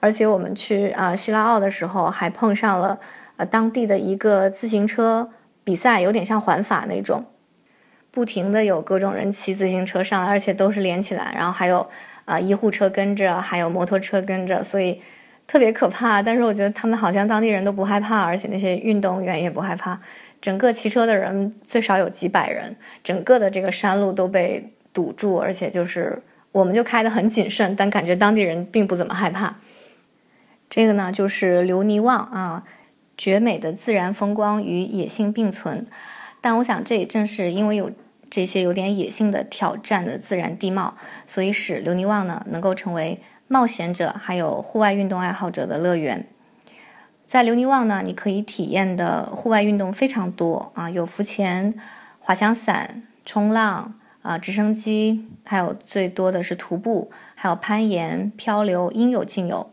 [0.00, 2.98] 而且我们去啊希拉奥的时候还碰上了
[3.36, 5.30] 呃当地的一个自行车
[5.62, 7.24] 比赛，有点像环法那种。
[8.10, 11.84] 不停的有各种人骑自行车上来，而且都是连起来，然后还有
[12.26, 15.02] 啊医护车跟着，还有摩托车跟着，所以
[15.48, 16.22] 特别可怕。
[16.22, 19.98] 但是我觉得他们好像当地人都不害怕，而且那些运动员也不害怕。
[20.44, 29.56] 整个骑车的人最少有几百人，整个的这个山路都被堵住，而且就是我们就开得很谨慎，但感觉当地人并不怎么害怕。
[30.68, 32.64] 这个呢就是留尼旺啊，
[33.16, 35.86] 绝美的自然风光与野性并存。
[36.42, 37.90] 但我想这也正是因为有。
[38.30, 46.26] 这些有点野性的挑战的自然地貌，所以使留尼旺呢能够成为冒险者还有户外运动爱好者的乐园。
[47.34, 51.74] 在留尼旺呢，你可以体验的户外运动非常多啊，有浮潜、
[52.20, 59.68] 滑翔伞、冲浪啊、直升机，还有最多的是徒步，还有攀岩、漂流，应有尽有。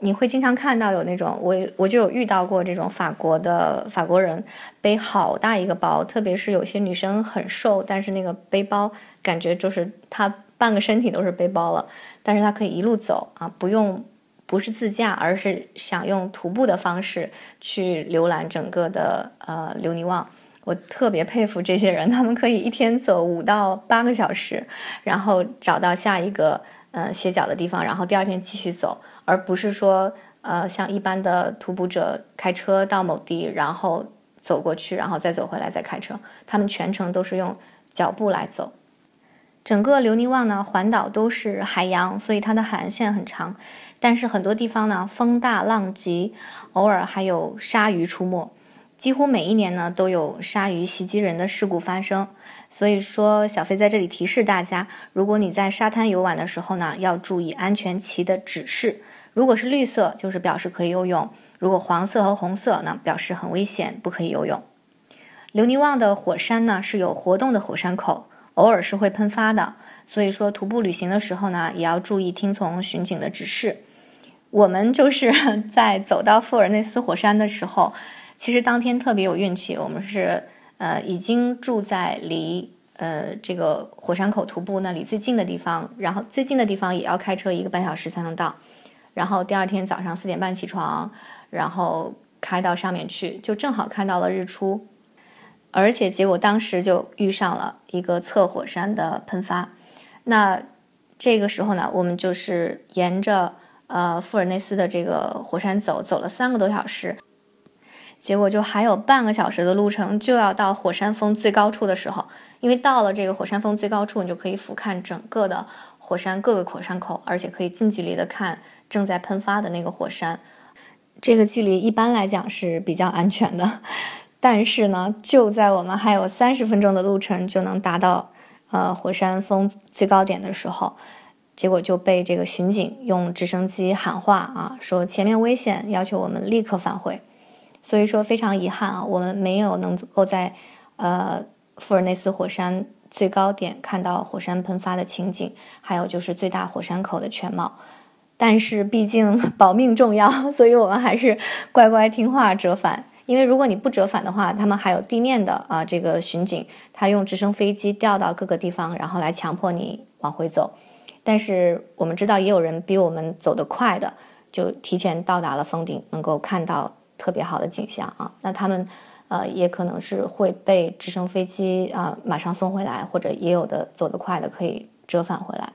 [0.00, 4.42] 你会经常看到有那种，我我就有遇到过这种法国的法国人
[4.80, 8.90] 背好大一个包，特别是有些女生很瘦，但是那个背包
[9.22, 11.86] 感觉就是她半个身体都是背包了，
[12.24, 14.04] 但是她可以一路走啊，不用
[14.54, 17.28] 不是自驾，而是想用徒步的方式
[17.60, 20.28] 去浏览整个的呃留尼旺。
[20.62, 24.64] 我特别佩服这些人，他们可以一天走五到八个小时，
[25.02, 26.60] 然后找到下一个
[26.92, 29.00] 呃歇脚的地方，然后第二天继续走。
[29.24, 34.06] 而不是说，呃，像一般的徒步者开车到某地，然后
[34.40, 36.20] 走过去，然后再走回来再开车。
[36.46, 37.56] 他们全程都是用
[37.92, 38.72] 脚步来走。
[39.64, 43.56] 整个留尼旺呢，环岛都是海洋，所以它的海岸线很长。
[44.04, 46.34] 但是很多地方呢，风大浪急，
[46.74, 48.52] 偶尔还有鲨鱼出没。
[48.98, 52.28] 几乎每一年呢，都有鲨鱼袭击人的事故发生。
[52.70, 59.00] 所以说，小飞在这里提示大家，如果你在沙滩游玩的时候呢，要注意安全旗的指示。
[59.32, 64.62] 如果是绿色，就是表示可以游泳；如果黄色和红色，那表示很危险，不可以游泳。
[65.52, 69.76] 留尼旺的火山呢是有活动的火山口，偶尔是会喷发的，
[70.06, 73.78] 所以说徒步旅行的时候呢，也要注意听从巡警的指示。
[74.54, 75.34] 我们就是
[75.74, 77.92] 在走到富尔内斯火山的时候，
[78.38, 80.44] 其实当天特别有运气，我们是
[80.78, 88.54] 呃已经住在离呃这个火山口徒步那里最近的地方，然后最近的地方也要开车一个半小时才能到。
[89.12, 91.10] 然后第二天早上四点半起床，
[91.50, 94.86] 然后开到上面去，就正好看到了日出，
[95.72, 99.70] 而且结果当时就遇上了一个侧火山的喷发。
[100.22, 100.62] 那
[101.18, 103.54] 这个时候呢，我们就是沿着
[103.86, 107.16] 呃富尔内斯的这个火山走，走了三个多小时，
[108.18, 112.26] 结果就还有半个小时的路程就要到火山峰最高处的时候，
[112.60, 115.66] 因为到了这个火山峰最高处，你就可以俯瞰整个的
[115.98, 118.60] 火山各个火山口，而且可以近距离的看。
[118.90, 120.38] 正在喷发的那个火山，
[121.20, 123.80] 这个距离一般来讲是比较安全的。
[124.38, 128.30] 但是呢，就在我们还有三十分钟的路程就能达到
[128.70, 130.94] 呃火山峰最高点的时候，
[131.56, 137.20] 结果就被这个巡警用直升机喊话啊，说前面危险，要求我们立刻返回。
[137.82, 140.54] 所以说非常遗憾啊，我们没有能够在
[140.96, 141.44] 呃
[141.76, 147.74] 富尔内斯火山最高点看到火山喷发的情景，还有就是最大火山口的全貌。
[148.36, 151.38] 但是毕竟 保命重要，所以我们还是
[151.70, 153.04] 乖乖听话折返。
[153.26, 160.74] 因为如果你不折返的话，他们还有地面的啊这个巡警，他用直升飞机调到各个地方，然后来强迫你往回走。
[161.24, 164.12] 但是我们知道，也有人比我们走得快的，
[164.52, 168.30] 就提前到达了峰顶，能够看到特别好的景象啊。
[168.42, 168.86] 那他们
[169.28, 175.72] 呃也可能是会被直升飞机啊马上送回来，或者也有的走得快的可以折返回来。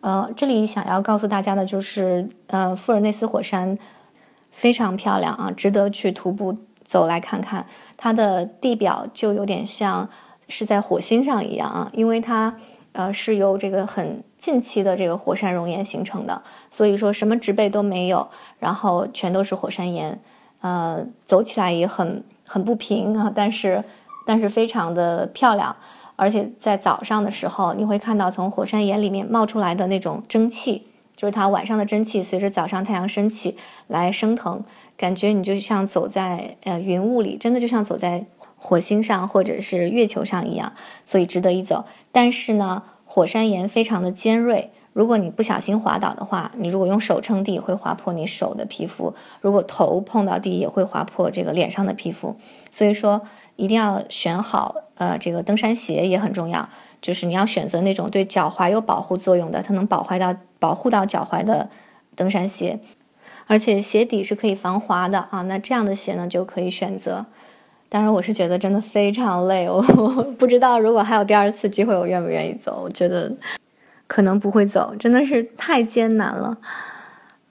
[0.00, 3.76] 呃，这里想要告诉大家的就是，呃，富尔内斯火山
[4.50, 7.66] 非常漂亮啊，值得去徒步走来看看。
[7.96, 10.08] 它的地表就有点像
[10.48, 12.56] 是在火星上一样啊，因为它
[12.96, 18.28] 呃是由这个很近期的这个火山熔岩形成的，所以说什么植被都没有，
[18.58, 20.18] 然后全都是火山岩，
[20.62, 23.84] 呃，走起来也很很不平啊，但是
[24.26, 25.76] 但是非常的漂亮。
[26.18, 33.54] 而且在早上的时候，你会看到从火山岩里面冒出来的那种蒸汽，就是它晚上的蒸汽随着早上太阳升起
[33.86, 34.64] 来升腾，
[34.96, 38.24] 感觉你就像走在呃云雾里，真的就像走在
[38.66, 40.72] 火星上或者是月球上一样，
[41.04, 41.84] 所以值得一走。
[42.10, 52.36] 但是呢，火山岩非常的尖锐，如果你不小心滑倒的话，你如果用手撑地会划破你手的皮肤，如果头碰到地也会划破这个脸上的皮肤，
[52.70, 53.22] 所以说。
[53.58, 56.68] 一定要选好，呃，这个登山鞋也很重要，
[57.00, 61.70] 就是你要选择那种对脚踝有保护作用的，它能保护到保护到脚踝的
[62.14, 62.78] 登山鞋，
[63.46, 65.40] 而且鞋底是可以防滑的啊。
[65.40, 67.24] 那这样的鞋呢就可以选择。
[67.88, 69.80] 当然，我是觉得真的非常累， 我
[70.38, 72.82] 不知道如果还有第二次机会，我愿不愿意走？
[72.84, 73.32] 我觉得
[74.06, 76.58] 可能不会走，真的是太艰难了。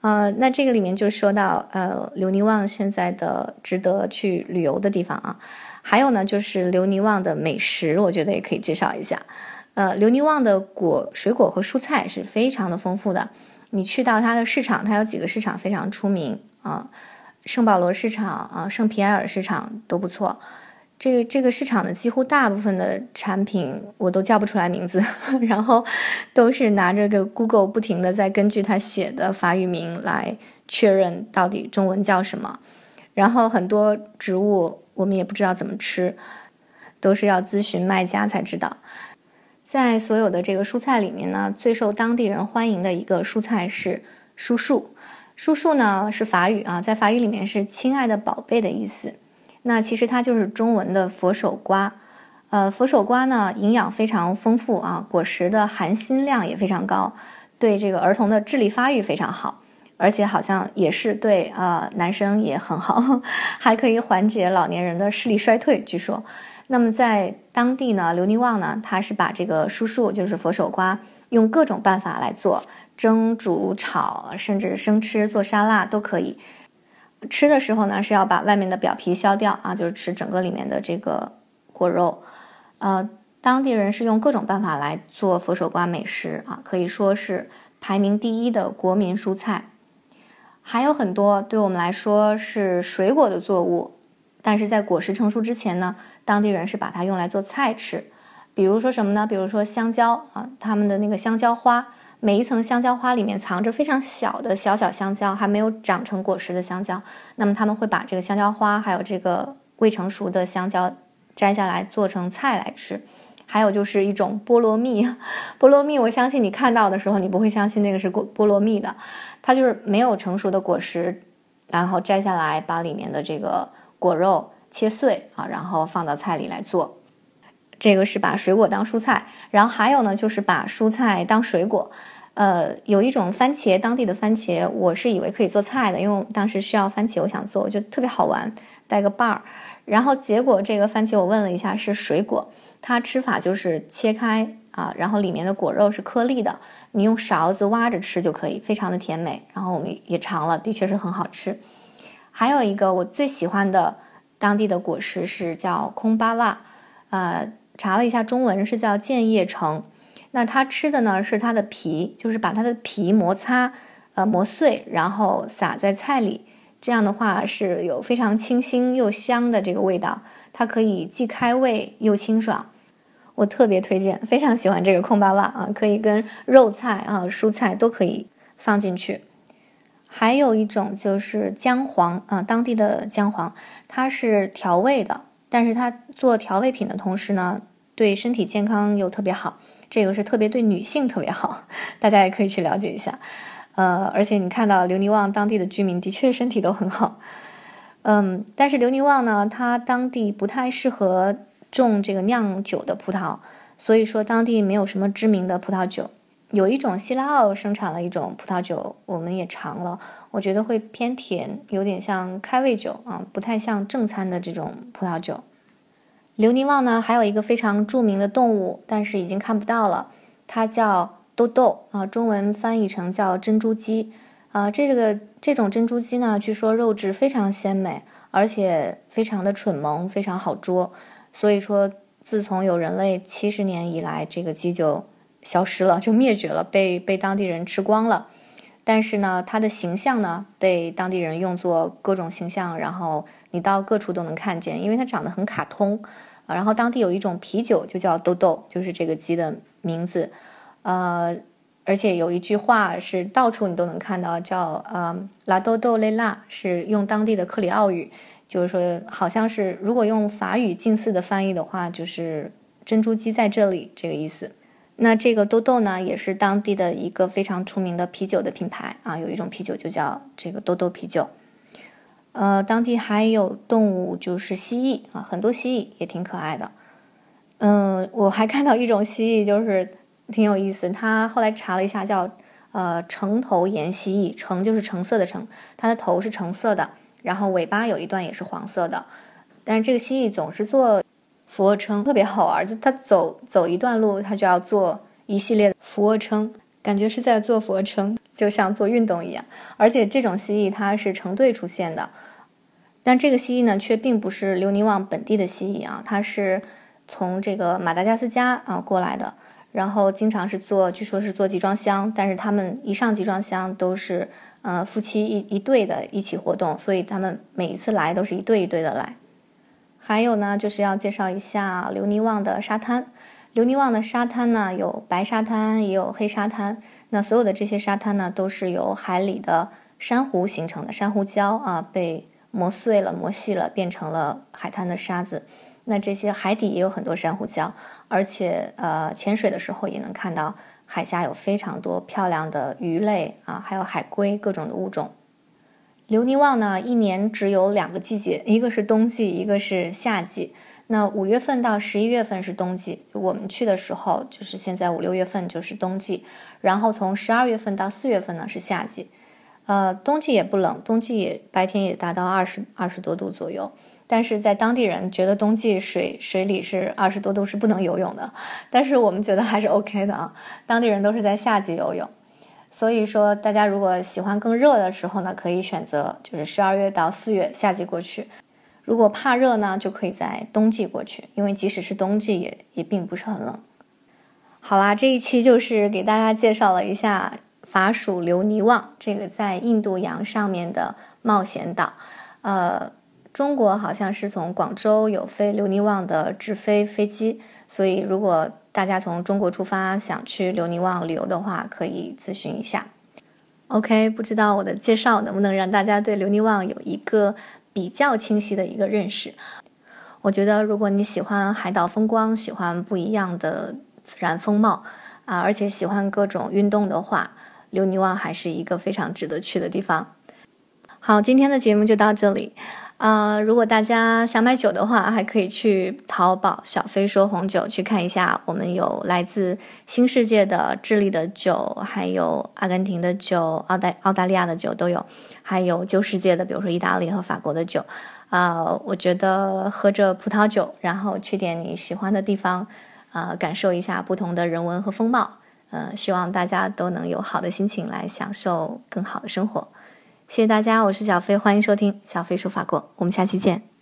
[0.02, 5.38] 呃，那这个里面就说到，呃，留尼旺现在的值得去旅游的地方啊。
[5.82, 9.20] 还有呢，就是留尼旺的美食，我觉得也可以介绍一下。
[9.74, 13.30] 呃，留尼旺的果、水果和蔬菜是非常的丰富的。
[13.70, 16.88] 你去到它的市场，它有几个市场非常出名啊，
[17.46, 20.38] 圣保罗市场啊，圣皮埃尔市场都不错。
[20.98, 25.02] 这个这个市场的几乎大部分的产品我都叫不出来名字，
[25.48, 25.82] 然后
[26.34, 30.36] 都是拿着个 Google 不停的在根据它写的法语名来
[30.68, 32.58] 确认到底中文叫什么。
[33.14, 34.82] 然后很多植物。
[34.96, 36.16] 我们也不知道怎么吃，
[37.00, 38.78] 都是要咨询卖家才知道。
[39.62, 44.02] 在所有的这个蔬菜里面呢，最受当地人欢迎的一个蔬菜是
[44.36, 44.95] 树树。
[45.36, 49.14] 叔叔呢是法语啊，在法语里面是亲爱的宝贝的意思。
[49.62, 51.92] 那其实它就是中文的佛手瓜。
[52.48, 57.12] 呃，佛手瓜呢营养非常丰富啊，果实的含锌量也非常高，
[57.58, 59.60] 对这个儿童的智力发育非常好，
[59.98, 63.20] 而且好像也是对呃男生也很好，
[63.60, 65.82] 还可以缓解老年人的视力衰退。
[65.82, 66.24] 据说，
[66.68, 70.98] 那么在当地呢，刘尼旺呢，他是把这个叔叔就是佛手瓜。
[71.30, 72.62] 用各种办法来做，
[72.96, 76.38] 蒸、煮、炒，甚至生吃、做沙拉都可以。
[77.30, 81.32] 吃的时候呢，是要把外面的表皮削掉啊，就是吃整个里面的这个
[81.72, 82.22] 果肉。
[82.78, 83.08] 呃，
[83.40, 87.48] 当地人是用各种办法来做佛手瓜美食啊，可以说是
[87.80, 89.70] 排名第一的国民蔬菜。
[90.62, 93.96] 还有很多对我们来说是水果的作物，
[94.42, 98.10] 但是在果实成熟之前呢，当地人是把它用来做菜吃。
[98.56, 99.26] 比如说什么呢？
[99.26, 101.88] 比如说香蕉啊，他们的那个香蕉花，
[102.20, 107.02] 每一层香蕉花里面藏着非常小的小小香蕉，还没有长成果实的香蕉。
[107.34, 110.96] 那么他们会把这个香蕉花，还有这个未成熟的香蕉
[111.34, 113.04] 摘下来做成菜来吃。
[113.44, 115.06] 还有就是一种菠萝蜜，
[115.60, 118.96] 菠萝蜜，我相信你看到的时候，你不会相信那个是菠菠萝蜜的，
[119.42, 121.22] 它就是没有成熟的果实，
[121.66, 126.96] 然后摘下来，把里面的这个果肉切碎啊，然后放到菜里来做。
[127.78, 131.90] 这个是把水果当蔬菜，然后还有呢，就是把蔬菜当水果。
[132.34, 138.52] 呃，有一种番茄，当地的番茄，我是以为可以做菜的，因为当时需要番茄，我想做，我觉得特别好玩，
[138.86, 139.40] 带个瓣儿。
[139.86, 142.50] 然后结果这个番茄我问了一下，是水果，
[142.82, 146.60] 它吃法就是切开啊，然后里面的果肉是颗粒的，
[146.90, 149.46] 你用勺子挖着吃就可以，非常的甜美。
[149.54, 151.58] 然后我们也尝了，的确是很好吃。
[152.30, 153.96] 还有一个我最喜欢的
[154.38, 156.58] 当地的果实是叫空巴瓦，
[157.08, 157.50] 呃。
[157.76, 159.82] 查了一下中文是叫建叶橙，
[160.30, 163.72] 那它吃的呢是它的皮，就是把它的皮摩擦，
[164.14, 166.44] 呃磨碎，然后撒在菜里，
[166.80, 170.22] 这样的话是有非常清新又香的这个味道，
[170.52, 172.70] 它可以既开胃又清爽，
[173.34, 179.22] 我特别推荐，非常喜欢这个空巴瓦啊，可以跟肉菜啊、蔬菜都可以放进去。
[180.08, 183.54] 还有一种就是姜黄啊，当地的姜黄，
[183.86, 185.25] 它是调味的。
[185.48, 187.62] 但是它做调味品的同时呢，
[187.94, 191.62] 对身体健康又特别好，这个是特别对女性特别好，
[192.00, 193.18] 大家也可以去了解一下。
[193.74, 197.18] 呃，而且你看到留尼旺当地的居民的确身体都很好，
[198.02, 201.36] 嗯，但是留尼旺呢，它当地不太适合
[201.70, 203.38] 种这个酿酒的葡萄，
[203.76, 206.10] 所以说当地没有什么知名的葡萄酒。
[206.52, 209.98] 有一种希拉奥生产了一种葡萄酒，我们也尝了，
[210.30, 215.42] 我觉得会偏甜，有点像开胃酒啊，不太像正餐的这种葡萄酒。
[216.36, 220.12] 留尼旺呢，还有一个非常著名的动物，但是已经看不到了，
[220.46, 224.12] 它叫豆豆啊，中文翻译成叫珍珠鸡
[224.52, 224.70] 啊。
[224.70, 230.92] 这个这种珍珠鸡呢，据说肉质非常鲜美，而且非常的蠢萌，非常好捉。
[231.32, 231.90] 所以说，
[232.22, 235.04] 自从有人类七十年以来，这个鸡就。
[235.46, 238.26] 消失了，就灭绝了，被被当地人吃光了。
[238.82, 246.02] 但是呢，它的形象呢，被当地人用作各种形象，然后你到各处都能看见，因为它长得很卡通。
[246.48, 250.32] 然后当地有一种啤酒，就叫豆豆，就是这个鸡的名字。
[250.82, 251.36] 呃，
[251.84, 258.10] 而且有一句话是到处你都能看到，叫呃拉豆豆雷拉，是用当地的克里奥语，
[258.48, 262.52] 就是说好像是如果用法语近似的翻译的话，就是
[262.84, 264.52] 珍珠鸡在这里这个意思。
[264.98, 271.28] 那这个豆豆呢，也是当地的一个非常出名的啤酒的品牌啊，有一种啤酒就叫这个豆豆啤酒。
[272.32, 276.72] 呃，当地还有动物就是蜥蜴啊，很多蜥蜴也挺可爱的。
[277.58, 279.96] 嗯，我还看到一种蜥蜴就是
[280.28, 282.30] 挺有意思，它后来查了一下叫
[282.72, 286.90] 呃橙头岩蜥蜴，橙就是橙色的橙，它的头是橙色的，
[287.22, 289.04] 然后尾巴有一段也是黄色的，
[289.62, 291.02] 但是这个蜥蜴总是做。
[291.56, 296.52] 俯卧撑特别好玩，就他走走一段路，他就要做一系列俯卧撑，
[296.82, 299.42] 感觉是在做俯卧撑，就像做运动一样。
[299.78, 302.10] 而且这种蜥蜴它是成对出现的，
[303.02, 306.60] 但这个蜥蜴呢却并不是留尼旺本地的蜥蜴啊，它是
[307.08, 309.32] 从这个马达加斯加啊过来的，
[309.72, 314.28] 然后经常是做，据说是做集装箱，但是他们一上集装箱都是
[314.60, 319.16] 呃夫妻一一对的一起活动，所以他们每一次来都是一对一对的来。
[320.08, 323.06] 还有呢，就是要介绍一下留尼旺的沙滩。
[323.52, 326.80] 留尼旺的沙滩呢，有白沙滩，也有黑沙滩。
[327.08, 335.44] 那所有的这些沙滩呢，都是由海里的珊瑚形成的，珊瑚礁啊被磨碎了、磨细了，变成了海滩的沙子。
[335.86, 337.72] 那这些海底也有很多珊瑚礁，
[338.06, 340.54] 而且呃，潜水的时候也能看到
[340.84, 345.10] 海下有非常多漂亮的鱼类啊，还有海龟各种的物种。
[346.08, 350.54] 留尼旺呢，一年只有两个季节，一个是冬季，一个是夏季。
[350.86, 356.24] 那五月份到十一月份是冬季，我们去的时候就是现在五六月份就是冬季，
[356.60, 359.10] 然后从十二月份到四月份呢是夏季。
[359.66, 363.72] 呃，冬季也不冷，冬季白天也达到二十二十多度左右。
[364.06, 368.32] 但是在当地人觉得冬季水水里是二十多度是不能游泳的，
[368.70, 370.32] 但是我们觉得还是 OK 的啊。
[370.66, 372.08] 当地人都是在夏季游泳，
[372.78, 378.28] 所以说大家如果喜欢更热的时候呢，可以选择就是十二月到四月夏季过去。
[378.84, 383.58] 如果怕热呢，就可以在冬季过去，因为即使是冬季也也并不是很冷。
[384.60, 391.94] 好啦，这一期就是给大家介绍了一下法属留尼旺这个在印度洋上面的冒险岛，
[392.42, 392.92] 呃。
[393.32, 402.88] 中国好像是从广州有飞留尼旺的直飞飞机，所以如果大家从中国出发想去留尼旺旅游的话，可以咨询一下。
[403.68, 407.34] OK，不知道我的介绍能不能让大家对留尼旺有一个
[407.72, 409.32] 比较清晰的一个认识？
[410.20, 414.84] 我觉得如果你喜欢海岛风光，喜欢不一样的自然风貌
[415.24, 417.30] 啊，而且喜欢各种运动的话，
[417.70, 420.12] 留尼旺还是一个非常值得去的地方。
[421.00, 422.52] 好，今天的节目就到这里。
[422.98, 435.04] 啊，如果大家想买酒的话，还可以去淘宝“小飞说红酒”去看一下，我们有来自新世界的智利的酒，还有阿根廷的酒、澳大澳大利亚的酒都有，
[435.42, 437.84] 还有旧世界的，比如说意大利和法国的酒。
[438.30, 442.66] 啊，我觉得喝着葡萄酒，然后去点你喜欢的地方，
[443.12, 445.32] 啊，感受一下不同的人文和风貌。
[445.70, 449.68] 嗯，希望大家都能有好的心情来享受更好的生活。
[450.28, 453.75] 谢谢大家，我是小飞，欢迎收听小飞说法国，我们下期见。